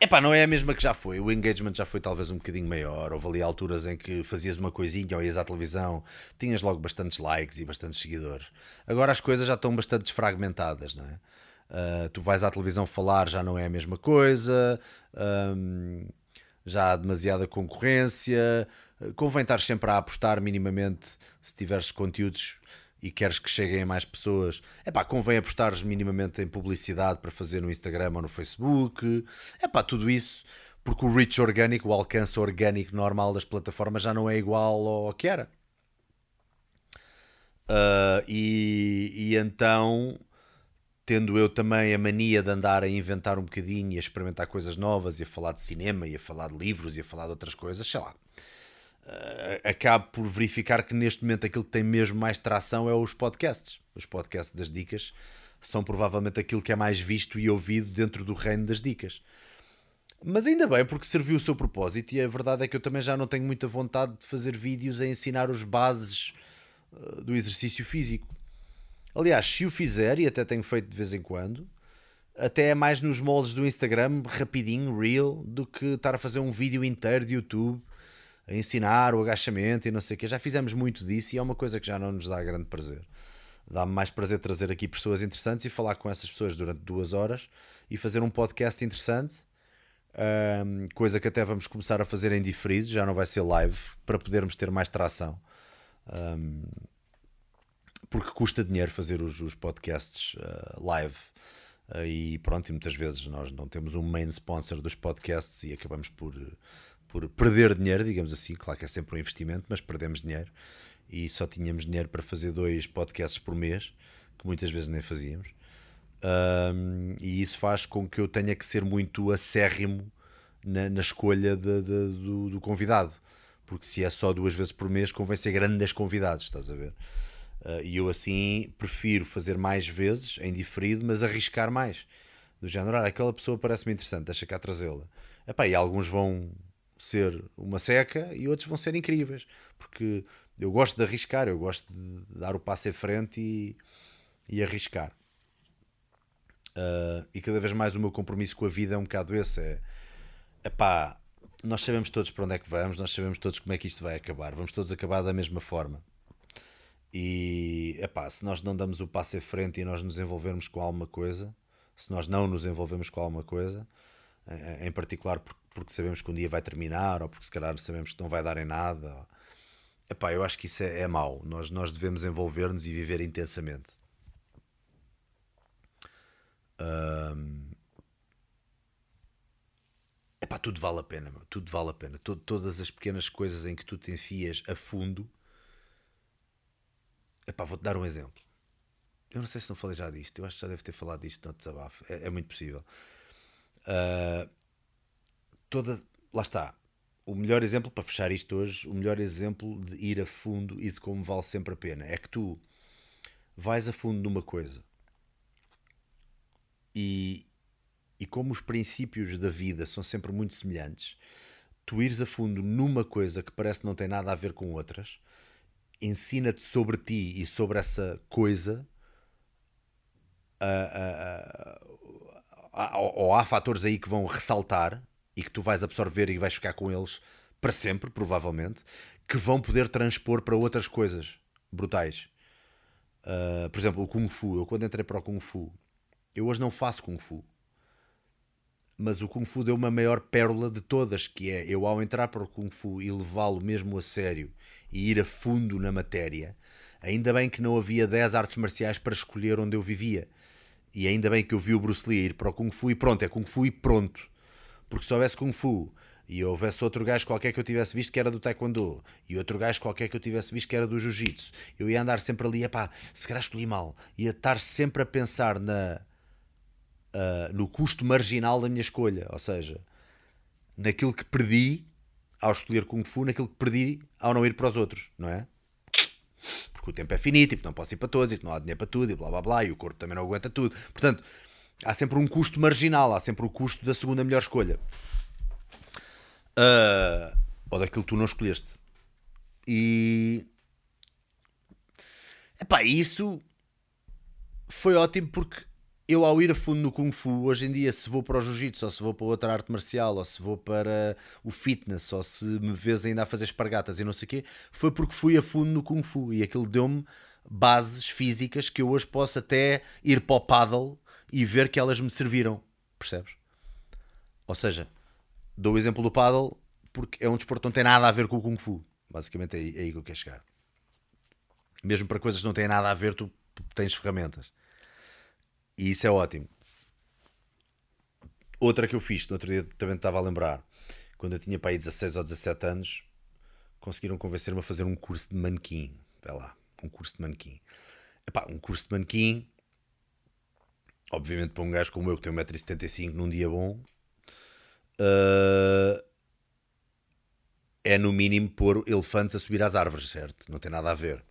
[0.00, 1.18] Epá, não é a mesma que já foi.
[1.18, 3.12] O engagement já foi talvez um bocadinho maior.
[3.12, 6.04] Houve ali alturas em que fazias uma coisinha ou ias à televisão,
[6.38, 8.46] tinhas logo bastantes likes e bastantes seguidores.
[8.86, 11.18] Agora as coisas já estão bastante desfragmentadas, não é?
[11.68, 14.78] Uh, tu vais à televisão falar, já não é a mesma coisa,
[15.56, 16.06] um,
[16.66, 18.68] já há demasiada concorrência.
[19.14, 21.06] Convém estar sempre a apostar minimamente
[21.40, 22.58] se tiveres conteúdos
[23.02, 27.30] e queres que cheguem a mais pessoas, é pá, convém apostares minimamente em publicidade para
[27.30, 29.24] fazer no Instagram ou no Facebook,
[29.60, 30.44] é pá, tudo isso,
[30.82, 35.12] porque o reach orgânico, o alcance orgânico normal das plataformas já não é igual ao
[35.12, 35.48] que era.
[37.68, 40.18] Uh, e, e então,
[41.06, 44.76] tendo eu também a mania de andar a inventar um bocadinho e a experimentar coisas
[44.76, 47.30] novas e a falar de cinema e a falar de livros e a falar de
[47.30, 48.12] outras coisas, sei lá
[49.06, 53.12] uh, acabo por verificar que neste momento aquilo que tem mesmo mais tração é os
[53.12, 53.78] podcasts.
[53.94, 55.14] Os podcasts das dicas
[55.60, 59.22] são provavelmente aquilo que é mais visto e ouvido dentro do reino das dicas.
[60.24, 63.02] Mas ainda bem, porque serviu o seu propósito, e a verdade é que eu também
[63.02, 66.32] já não tenho muita vontade de fazer vídeos a ensinar os bases
[66.92, 68.35] uh, do exercício físico.
[69.16, 71.66] Aliás, se o fizer, e até tenho feito de vez em quando,
[72.36, 76.52] até é mais nos moldes do Instagram, rapidinho, real, do que estar a fazer um
[76.52, 77.82] vídeo inteiro de YouTube
[78.46, 80.26] a ensinar o agachamento e não sei o que.
[80.26, 83.00] Já fizemos muito disso e é uma coisa que já não nos dá grande prazer.
[83.68, 87.48] Dá-me mais prazer trazer aqui pessoas interessantes e falar com essas pessoas durante duas horas
[87.90, 89.34] e fazer um podcast interessante.
[90.64, 93.78] Um, coisa que até vamos começar a fazer em diferido, já não vai ser live,
[94.04, 95.40] para podermos ter mais tração.
[96.12, 96.62] Um,
[98.10, 101.16] porque custa dinheiro fazer os, os podcasts uh, live.
[101.88, 105.72] Uh, e pronto, e muitas vezes nós não temos um main sponsor dos podcasts e
[105.72, 106.34] acabamos por
[107.08, 108.54] por perder dinheiro, digamos assim.
[108.54, 110.50] Claro que é sempre um investimento, mas perdemos dinheiro
[111.08, 113.92] e só tínhamos dinheiro para fazer dois podcasts por mês,
[114.38, 115.48] que muitas vezes nem fazíamos.
[116.22, 120.10] Um, e isso faz com que eu tenha que ser muito acérrimo
[120.64, 123.12] na, na escolha de, de, do, do, convidado,
[123.64, 126.92] porque se é só duas vezes por mês, convém ser grandes convidados, estás a ver?
[127.66, 132.06] Uh, e eu assim prefiro fazer mais vezes em diferido, mas arriscar mais.
[132.62, 135.04] Do género, ah, aquela pessoa parece-me interessante, deixa cá trazê-la.
[135.68, 136.50] E alguns vão,
[136.98, 139.46] ser uma seca e outros vão ser incríveis,
[139.78, 140.24] porque
[140.58, 143.76] eu gosto de arriscar, eu gosto de dar o passo em frente e,
[144.48, 145.12] e arriscar.
[146.76, 149.60] Uh, e cada vez mais o meu compromisso com a vida é um bocado esse:
[149.60, 149.80] é
[150.64, 151.18] epá,
[151.62, 154.02] nós sabemos todos para onde é que vamos, nós sabemos todos como é que isto
[154.02, 156.02] vai acabar, vamos todos acabar da mesma forma.
[157.12, 160.80] E epá, se nós não damos o passo em frente e nós nos envolvermos com
[160.80, 161.54] alguma coisa,
[161.96, 163.86] se nós não nos envolvemos com alguma coisa,
[164.80, 165.40] em particular
[165.74, 168.42] porque sabemos que um dia vai terminar ou porque se calhar sabemos que não vai
[168.42, 169.26] dar em nada.
[170.08, 171.42] Epá, eu acho que isso é, é mau.
[171.44, 173.92] Nós, nós devemos envolver-nos e viver intensamente.
[176.80, 177.66] Um...
[180.40, 181.42] Epá, tudo vale a pena, meu.
[181.50, 182.18] tudo vale a pena.
[182.18, 185.28] Todas as pequenas coisas em que tu te enfias a fundo.
[187.46, 188.42] Epá, vou-te dar um exemplo.
[189.30, 190.38] Eu não sei se não falei já disto.
[190.38, 192.04] Eu acho que já deve ter falado disto no desabafo.
[192.12, 192.84] É, é muito possível.
[193.82, 194.48] Uh,
[195.70, 196.02] toda.
[196.32, 196.74] Lá está.
[197.24, 200.90] O melhor exemplo, para fechar isto hoje, o melhor exemplo de ir a fundo e
[200.90, 202.58] de como vale sempre a pena é que tu
[203.56, 204.80] vais a fundo numa coisa
[206.98, 207.44] E,
[208.18, 211.18] e como os princípios da vida são sempre muito semelhantes,
[211.84, 215.18] tu ires a fundo numa coisa que parece não tem nada a ver com outras,
[216.00, 218.86] ensina-te sobre ti e sobre essa coisa.
[223.16, 225.02] ou há fatores aí que vão ressaltar
[225.36, 227.20] e que tu vais absorver e vais ficar com eles
[227.60, 228.84] para sempre, provavelmente,
[229.26, 231.38] que vão poder transpor para outras coisas
[231.72, 232.28] brutais.
[233.22, 234.56] Uh, por exemplo, o Kung Fu.
[234.56, 235.72] Eu, quando entrei para o Kung Fu,
[236.34, 237.44] eu hoje não faço Kung Fu
[238.98, 242.28] mas o Kung Fu deu uma maior pérola de todas, que é eu ao entrar
[242.28, 244.50] para o Kung Fu e levá-lo mesmo a sério
[244.90, 246.56] e ir a fundo na matéria,
[247.00, 250.26] ainda bem que não havia 10 artes marciais para escolher onde eu vivia.
[250.94, 252.94] E ainda bem que eu vi o Bruce Lee ir para o Kung Fu e
[252.94, 254.28] pronto, é Kung Fu e pronto.
[254.88, 255.92] Porque se houvesse Kung Fu
[256.26, 259.58] e houvesse outro gajo qualquer que eu tivesse visto que era do Taekwondo e outro
[259.58, 262.64] gajo qualquer que eu tivesse visto que era do Jiu-Jitsu, eu ia andar sempre ali,
[262.64, 266.00] epá, se calhar escolhi mal, ia estar sempre a pensar na
[267.16, 269.80] uh, no custo marginal da minha escolha, ou seja,
[270.76, 271.84] naquilo que perdi
[272.40, 275.46] ao escolher Kung Fu, naquilo que perdi ao não ir para os outros, não é?
[276.72, 278.78] Porque o tempo é finito e não posso ir para todos e não há dinheiro
[278.78, 280.76] para tudo e blá blá blá e o corpo também não aguenta tudo.
[280.92, 281.24] Portanto,
[281.84, 284.78] há sempre um custo marginal, há sempre o custo da segunda melhor escolha.
[286.58, 287.36] Uh,
[287.70, 288.68] ou daquilo que tu não escolheste.
[289.66, 290.46] E.
[292.60, 293.42] Epá, isso
[294.68, 295.64] foi ótimo porque
[296.08, 298.40] eu ao ir a fundo no Kung Fu, hoje em dia, se vou para o
[298.40, 302.22] Jiu-Jitsu, ou se vou para outra arte marcial, ou se vou para o fitness, ou
[302.22, 305.36] se me vês ainda a fazer espargatas e não sei o quê, foi porque fui
[305.36, 307.04] a fundo no Kung Fu e aquilo deu-me
[307.48, 310.98] bases físicas que eu hoje posso até ir para o paddle
[311.32, 312.62] e ver que elas me serviram,
[312.98, 313.34] percebes?
[314.46, 314.88] Ou seja,
[315.58, 316.56] dou o exemplo do paddle
[316.92, 318.84] porque é um desporto que não tem nada a ver com o Kung Fu.
[319.10, 320.44] Basicamente é aí, é que eu quero chegar.
[321.82, 323.30] Mesmo para coisas que não têm nada a ver, tu
[323.74, 324.52] tens ferramentas.
[325.76, 326.48] E isso é ótimo.
[328.58, 330.66] Outra que eu fiz, no outro dia também estava a lembrar,
[331.18, 333.04] quando eu tinha para aí 16 ou 17 anos,
[333.78, 335.94] conseguiram convencer-me a fazer um curso de manequim.
[336.22, 337.60] Vai lá, um curso de manequim.
[338.26, 339.46] Epá, um curso de manequim,
[341.12, 343.78] obviamente para um gajo como eu que tem 1,75m num dia bom,
[345.00, 346.04] uh,
[347.84, 350.50] é no mínimo pôr elefantes a subir às árvores, certo?
[350.50, 351.22] Não tem nada a ver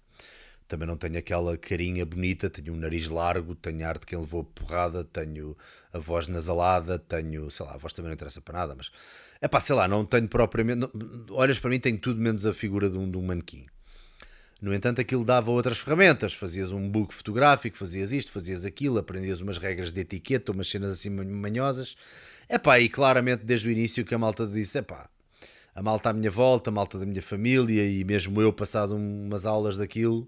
[0.68, 4.24] também não tenho aquela carinha bonita, tenho um nariz largo, tenho a arte que ele
[4.24, 5.55] levou porrada, tenho
[5.93, 8.91] a voz nasalada, tenho, sei lá, a voz também não interessa para nada, mas
[9.39, 10.80] é pá, sei lá, não tenho propriamente.
[10.80, 10.91] Não,
[11.36, 13.68] olhas para mim, tenho tudo menos a figura de um, de um manequim.
[14.61, 16.34] No entanto, aquilo dava outras ferramentas.
[16.34, 20.93] Fazias um book fotográfico, fazias isto, fazias aquilo, aprendias umas regras de etiqueta, umas cenas
[20.93, 21.95] assim manhosas.
[22.49, 25.09] É pá, e claramente desde o início que a malta disse: é pá,
[25.76, 29.45] a malta à minha volta, a malta da minha família e mesmo eu, passado umas
[29.45, 30.28] aulas daquilo,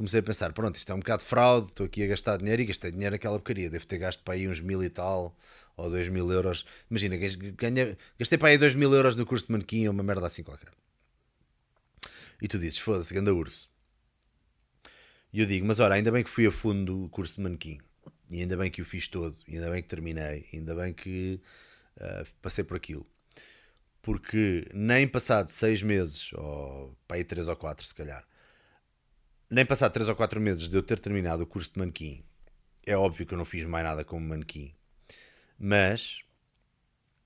[0.00, 2.62] comecei a pensar: pronto, isto é um bocado de fraude, estou aqui a gastar dinheiro
[2.62, 3.68] e gastei dinheiro naquela porcaria.
[3.68, 5.36] Devo ter gasto para aí uns mil e tal
[5.76, 6.64] ou dois mil euros.
[6.90, 10.26] Imagina, ganha, gastei para aí dois mil euros no curso de manequim ou uma merda
[10.26, 10.72] assim qualquer.
[12.40, 13.68] E tu dizes: foda-se, ganda urso.
[15.32, 17.78] E eu digo: mas ora, ainda bem que fui a fundo do curso de manequim.
[18.30, 19.36] E ainda bem que o fiz todo.
[19.46, 20.48] E ainda bem que terminei.
[20.52, 21.40] E ainda bem que
[21.98, 23.06] uh, passei por aquilo.
[24.00, 28.26] Porque nem passado seis meses, ou para aí três ou quatro, se calhar,
[29.50, 32.22] nem passado 3 ou 4 meses de eu ter terminado o curso de manequim,
[32.86, 34.72] é óbvio que eu não fiz mais nada como manequim,
[35.58, 36.20] mas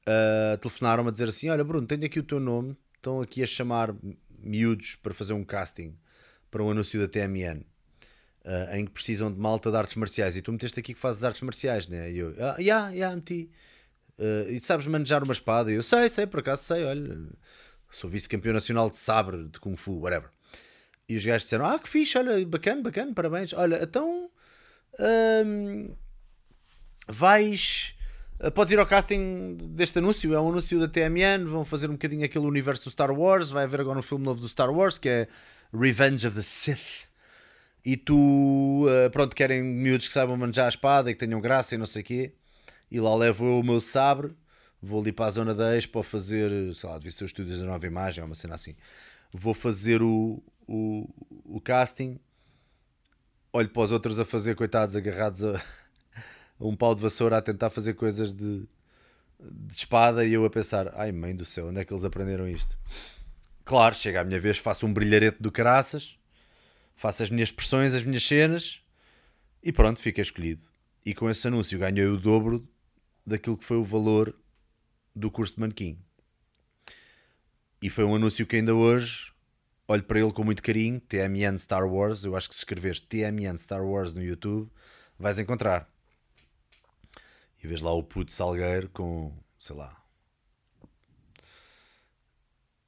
[0.08, 3.46] uh, telefonaram-me a dizer assim: Olha, Bruno, tenho aqui o teu nome, estão aqui a
[3.46, 3.94] chamar
[4.38, 5.96] miúdos para fazer um casting
[6.50, 7.60] para um anúncio da TMN.
[7.60, 11.00] Uh, ah, em que precisam de malta de artes marciais e tu meteste aqui que
[11.00, 12.12] fazes artes marciais, né?
[12.12, 13.50] E eu, ah, yeah, yeah, meti.
[14.18, 15.72] Uh, e sabes manejar uma espada?
[15.72, 17.26] E eu sei, sei, por acaso sei, olha,
[17.90, 20.30] sou vice-campeão nacional de sabre, de kung fu, whatever.
[21.08, 23.52] E os gajos disseram: Ah, que fixe, olha, bacana, bacana, parabéns.
[23.52, 24.30] Olha, então
[24.98, 25.94] hum,
[27.08, 27.94] vais.
[28.40, 31.44] Eh, podes ir ao casting deste anúncio, é um anúncio da TMN.
[31.46, 33.50] Vão fazer um bocadinho aquele universo do Star Wars.
[33.50, 35.28] Vai haver agora um filme novo do Star Wars que é
[35.72, 37.08] Revenge of the Sith.
[37.84, 41.74] E tu, uh, pronto, querem miúdos que saibam manejar a espada e que tenham graça
[41.74, 42.32] e não sei o quê.
[42.90, 44.34] E lá levo eu o meu sabre.
[44.80, 47.66] Vou ali para a zona da Expo fazer, sei lá, devia ser os estúdios da
[47.66, 48.76] nova imagem, uma cena assim.
[49.36, 51.08] Vou fazer o, o,
[51.44, 52.20] o casting,
[53.52, 55.56] olho para os outros a fazer, coitados, agarrados a,
[56.60, 58.64] a um pau de vassoura a tentar fazer coisas de,
[59.40, 62.48] de espada e eu a pensar: ai mãe do céu, onde é que eles aprenderam
[62.48, 62.78] isto?
[63.64, 66.16] Claro, chega a minha vez, faço um brilharete do caraças,
[66.94, 68.84] faço as minhas expressões, as minhas cenas
[69.64, 70.62] e pronto, fica escolhido.
[71.04, 72.68] E com esse anúncio ganhei o dobro
[73.26, 74.34] daquilo que foi o valor
[75.16, 75.98] do curso de manequim.
[77.84, 79.30] E foi um anúncio que ainda hoje
[79.86, 82.24] olho para ele com muito carinho, TMN Star Wars.
[82.24, 84.70] Eu acho que se escreveres TMN Star Wars no YouTube,
[85.18, 85.86] vais encontrar.
[87.62, 90.02] E vês lá o puto Salgueiro com, sei lá.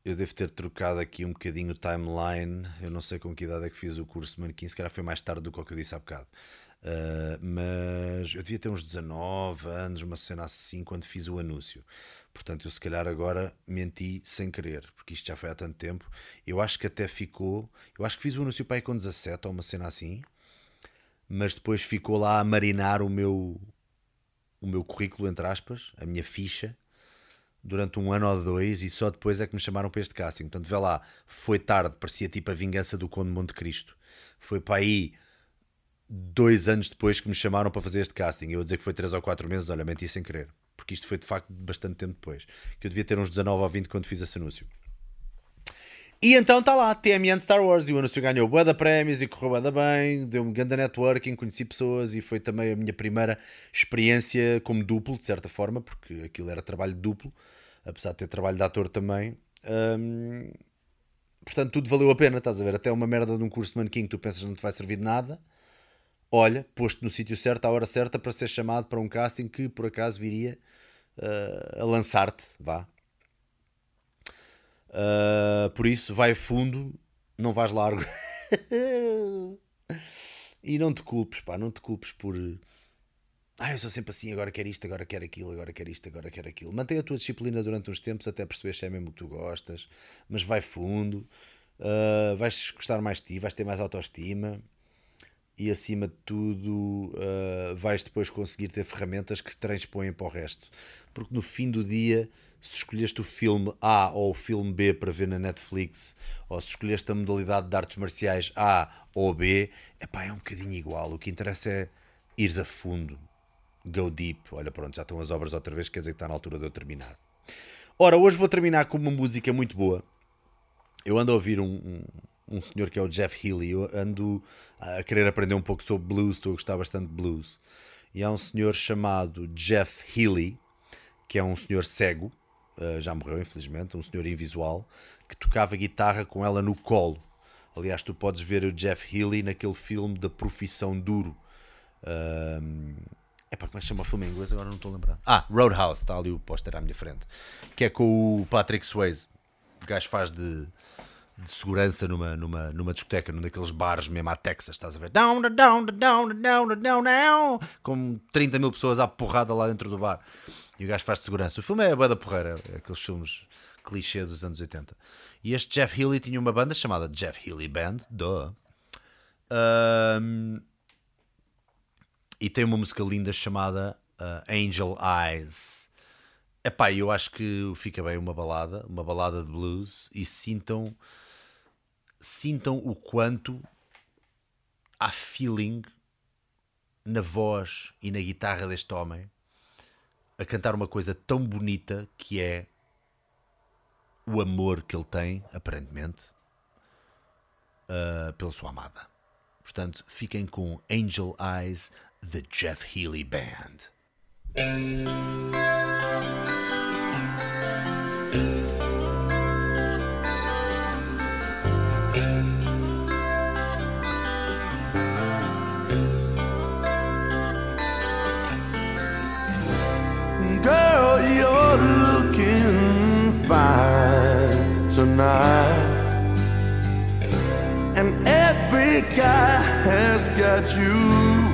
[0.03, 2.67] Eu devo ter trocado aqui um bocadinho o timeline.
[2.81, 4.91] Eu não sei com que idade é que fiz o curso de manequim, se calhar
[4.91, 6.27] foi mais tarde do que o que eu disse há bocado.
[6.83, 11.85] Uh, mas eu devia ter uns 19 anos, uma cena assim, quando fiz o anúncio.
[12.37, 16.09] Portanto, eu se calhar agora menti sem querer, porque isto já foi há tanto tempo.
[16.47, 17.69] Eu acho que até ficou.
[17.99, 20.23] Eu acho que fiz o anúncio aí com 17 ou uma cena assim,
[21.29, 23.61] mas depois ficou lá a marinar o meu,
[24.61, 26.77] o meu currículo, entre aspas, a minha ficha,
[27.63, 30.45] durante um ano ou dois, e só depois é que me chamaram para este casting.
[30.45, 33.97] Portanto, vê lá, foi tarde, parecia tipo a vingança do Conde Monte Cristo.
[34.39, 35.15] Foi para aí
[36.09, 38.51] dois anos depois que me chamaram para fazer este casting.
[38.51, 40.49] Eu a dizer que foi três ou quatro meses, olha, menti sem querer.
[40.77, 42.47] Porque isto foi de facto bastante tempo depois.
[42.79, 44.67] Que eu devia ter uns 19 ou 20 quando fiz esse anúncio.
[46.23, 49.29] E então está lá, TMN Star Wars, e o anúncio ganhou bué da prémios e
[49.29, 53.39] correu da bem, deu-me grande networking, conheci pessoas e foi também a minha primeira
[53.71, 57.31] experiência como duplo, de certa forma, porque aquilo era trabalho duplo,
[57.85, 59.37] apesar de ter trabalho de ator também.
[61.45, 62.75] Portanto, tudo valeu a pena, estás a ver?
[62.75, 64.97] Até uma merda de um curso de manequim que tu pensas não te vai servir
[64.97, 65.39] de nada,
[66.37, 69.69] olha, posto no sítio certo, à hora certa, para ser chamado para um casting que
[69.69, 70.59] por acaso viria
[71.19, 72.87] uh, a lançar-te, vá.
[74.89, 76.95] Uh, por isso, vai fundo,
[77.37, 78.05] não vais largo.
[80.63, 82.37] e não te culpes, pá, não te culpes por.
[83.59, 86.31] Ah, eu sou sempre assim, agora quero isto, agora quero aquilo, agora quero isto, agora
[86.31, 86.73] quero aquilo.
[86.73, 89.29] Mantém a tua disciplina durante uns tempos até perceber se é mesmo o que tu
[89.29, 89.89] gostas,
[90.29, 91.27] mas vai fundo,
[91.81, 94.63] uh, vais gostar mais de ti, vais ter mais autoestima
[95.59, 100.69] e acima de tudo uh, vais depois conseguir ter ferramentas que transpõem para o resto.
[101.15, 102.29] Porque no fim do dia,
[102.61, 106.15] se escolheste o filme A ou o filme B para ver na Netflix,
[106.49, 110.73] ou se escolheste a modalidade de artes marciais A ou B, epá, é um bocadinho
[110.73, 111.13] igual.
[111.13, 111.89] O que interessa é
[112.37, 113.19] ires a fundo,
[113.85, 114.41] go deep.
[114.53, 116.67] Olha, pronto, já estão as obras outra vez, quer dizer que está na altura de
[116.67, 117.19] eu terminar.
[117.99, 120.05] Ora, hoje vou terminar com uma música muito boa.
[121.03, 122.03] Eu ando a ouvir um, um
[122.49, 123.71] um senhor que é o Jeff Healy.
[123.71, 124.43] Eu ando
[124.79, 127.61] a querer aprender um pouco sobre blues, estou a gostar bastante de blues.
[128.15, 130.59] E há um senhor chamado Jeff Healy,
[131.29, 132.33] que é um senhor cego,
[132.79, 134.89] uh, já morreu infelizmente, um senhor invisual,
[135.29, 137.23] que tocava guitarra com ela no colo.
[137.77, 141.37] Aliás, tu podes ver o Jeff Healy naquele filme da Profissão Duro.
[142.03, 142.95] Uh,
[143.51, 144.53] Epá, como é que chama o filme em inglês?
[144.53, 145.19] Agora não estou a lembrar.
[145.25, 147.27] Ah, Roadhouse, está ali o póster à minha frente.
[147.77, 149.29] Que é com o Patrick Swayze.
[149.83, 150.67] O gajo faz de
[151.39, 155.11] de segurança numa, numa, numa discoteca, num daqueles bares mesmo à Texas, estás a ver?
[155.11, 159.99] Down, down, down, down, down, down, com 30 mil pessoas à porrada lá dentro do
[159.99, 160.21] bar.
[160.79, 161.61] E o gajo faz de segurança.
[161.61, 163.47] O filme é a boa da porreira, é aqueles filmes
[163.85, 164.97] clichê dos anos 80.
[165.45, 168.53] E este Jeff Healy tinha uma banda chamada Jeff Healy Band, duh.
[169.51, 170.61] Um,
[172.41, 175.89] e tem uma música linda chamada uh, Angel Eyes.
[176.65, 180.97] Epá, eu acho que fica bem uma balada, uma balada de blues, e sintam
[182.27, 183.63] sintam o quanto
[184.99, 185.83] há feeling
[187.05, 189.31] na voz e na guitarra deste homem
[190.37, 192.67] a cantar uma coisa tão bonita que é
[194.27, 196.25] o amor que ele tem, aparentemente,
[197.89, 199.07] uh, pela sua amada.
[199.63, 201.93] Portanto, fiquem com Angel Eyes,
[202.29, 203.77] The Jeff Healy Band.
[230.65, 230.97] You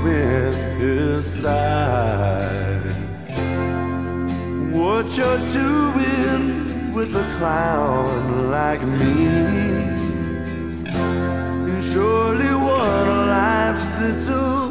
[0.06, 2.94] in his side.
[4.72, 9.26] What you're doing with a clown like me
[11.72, 14.61] is surely one of life's little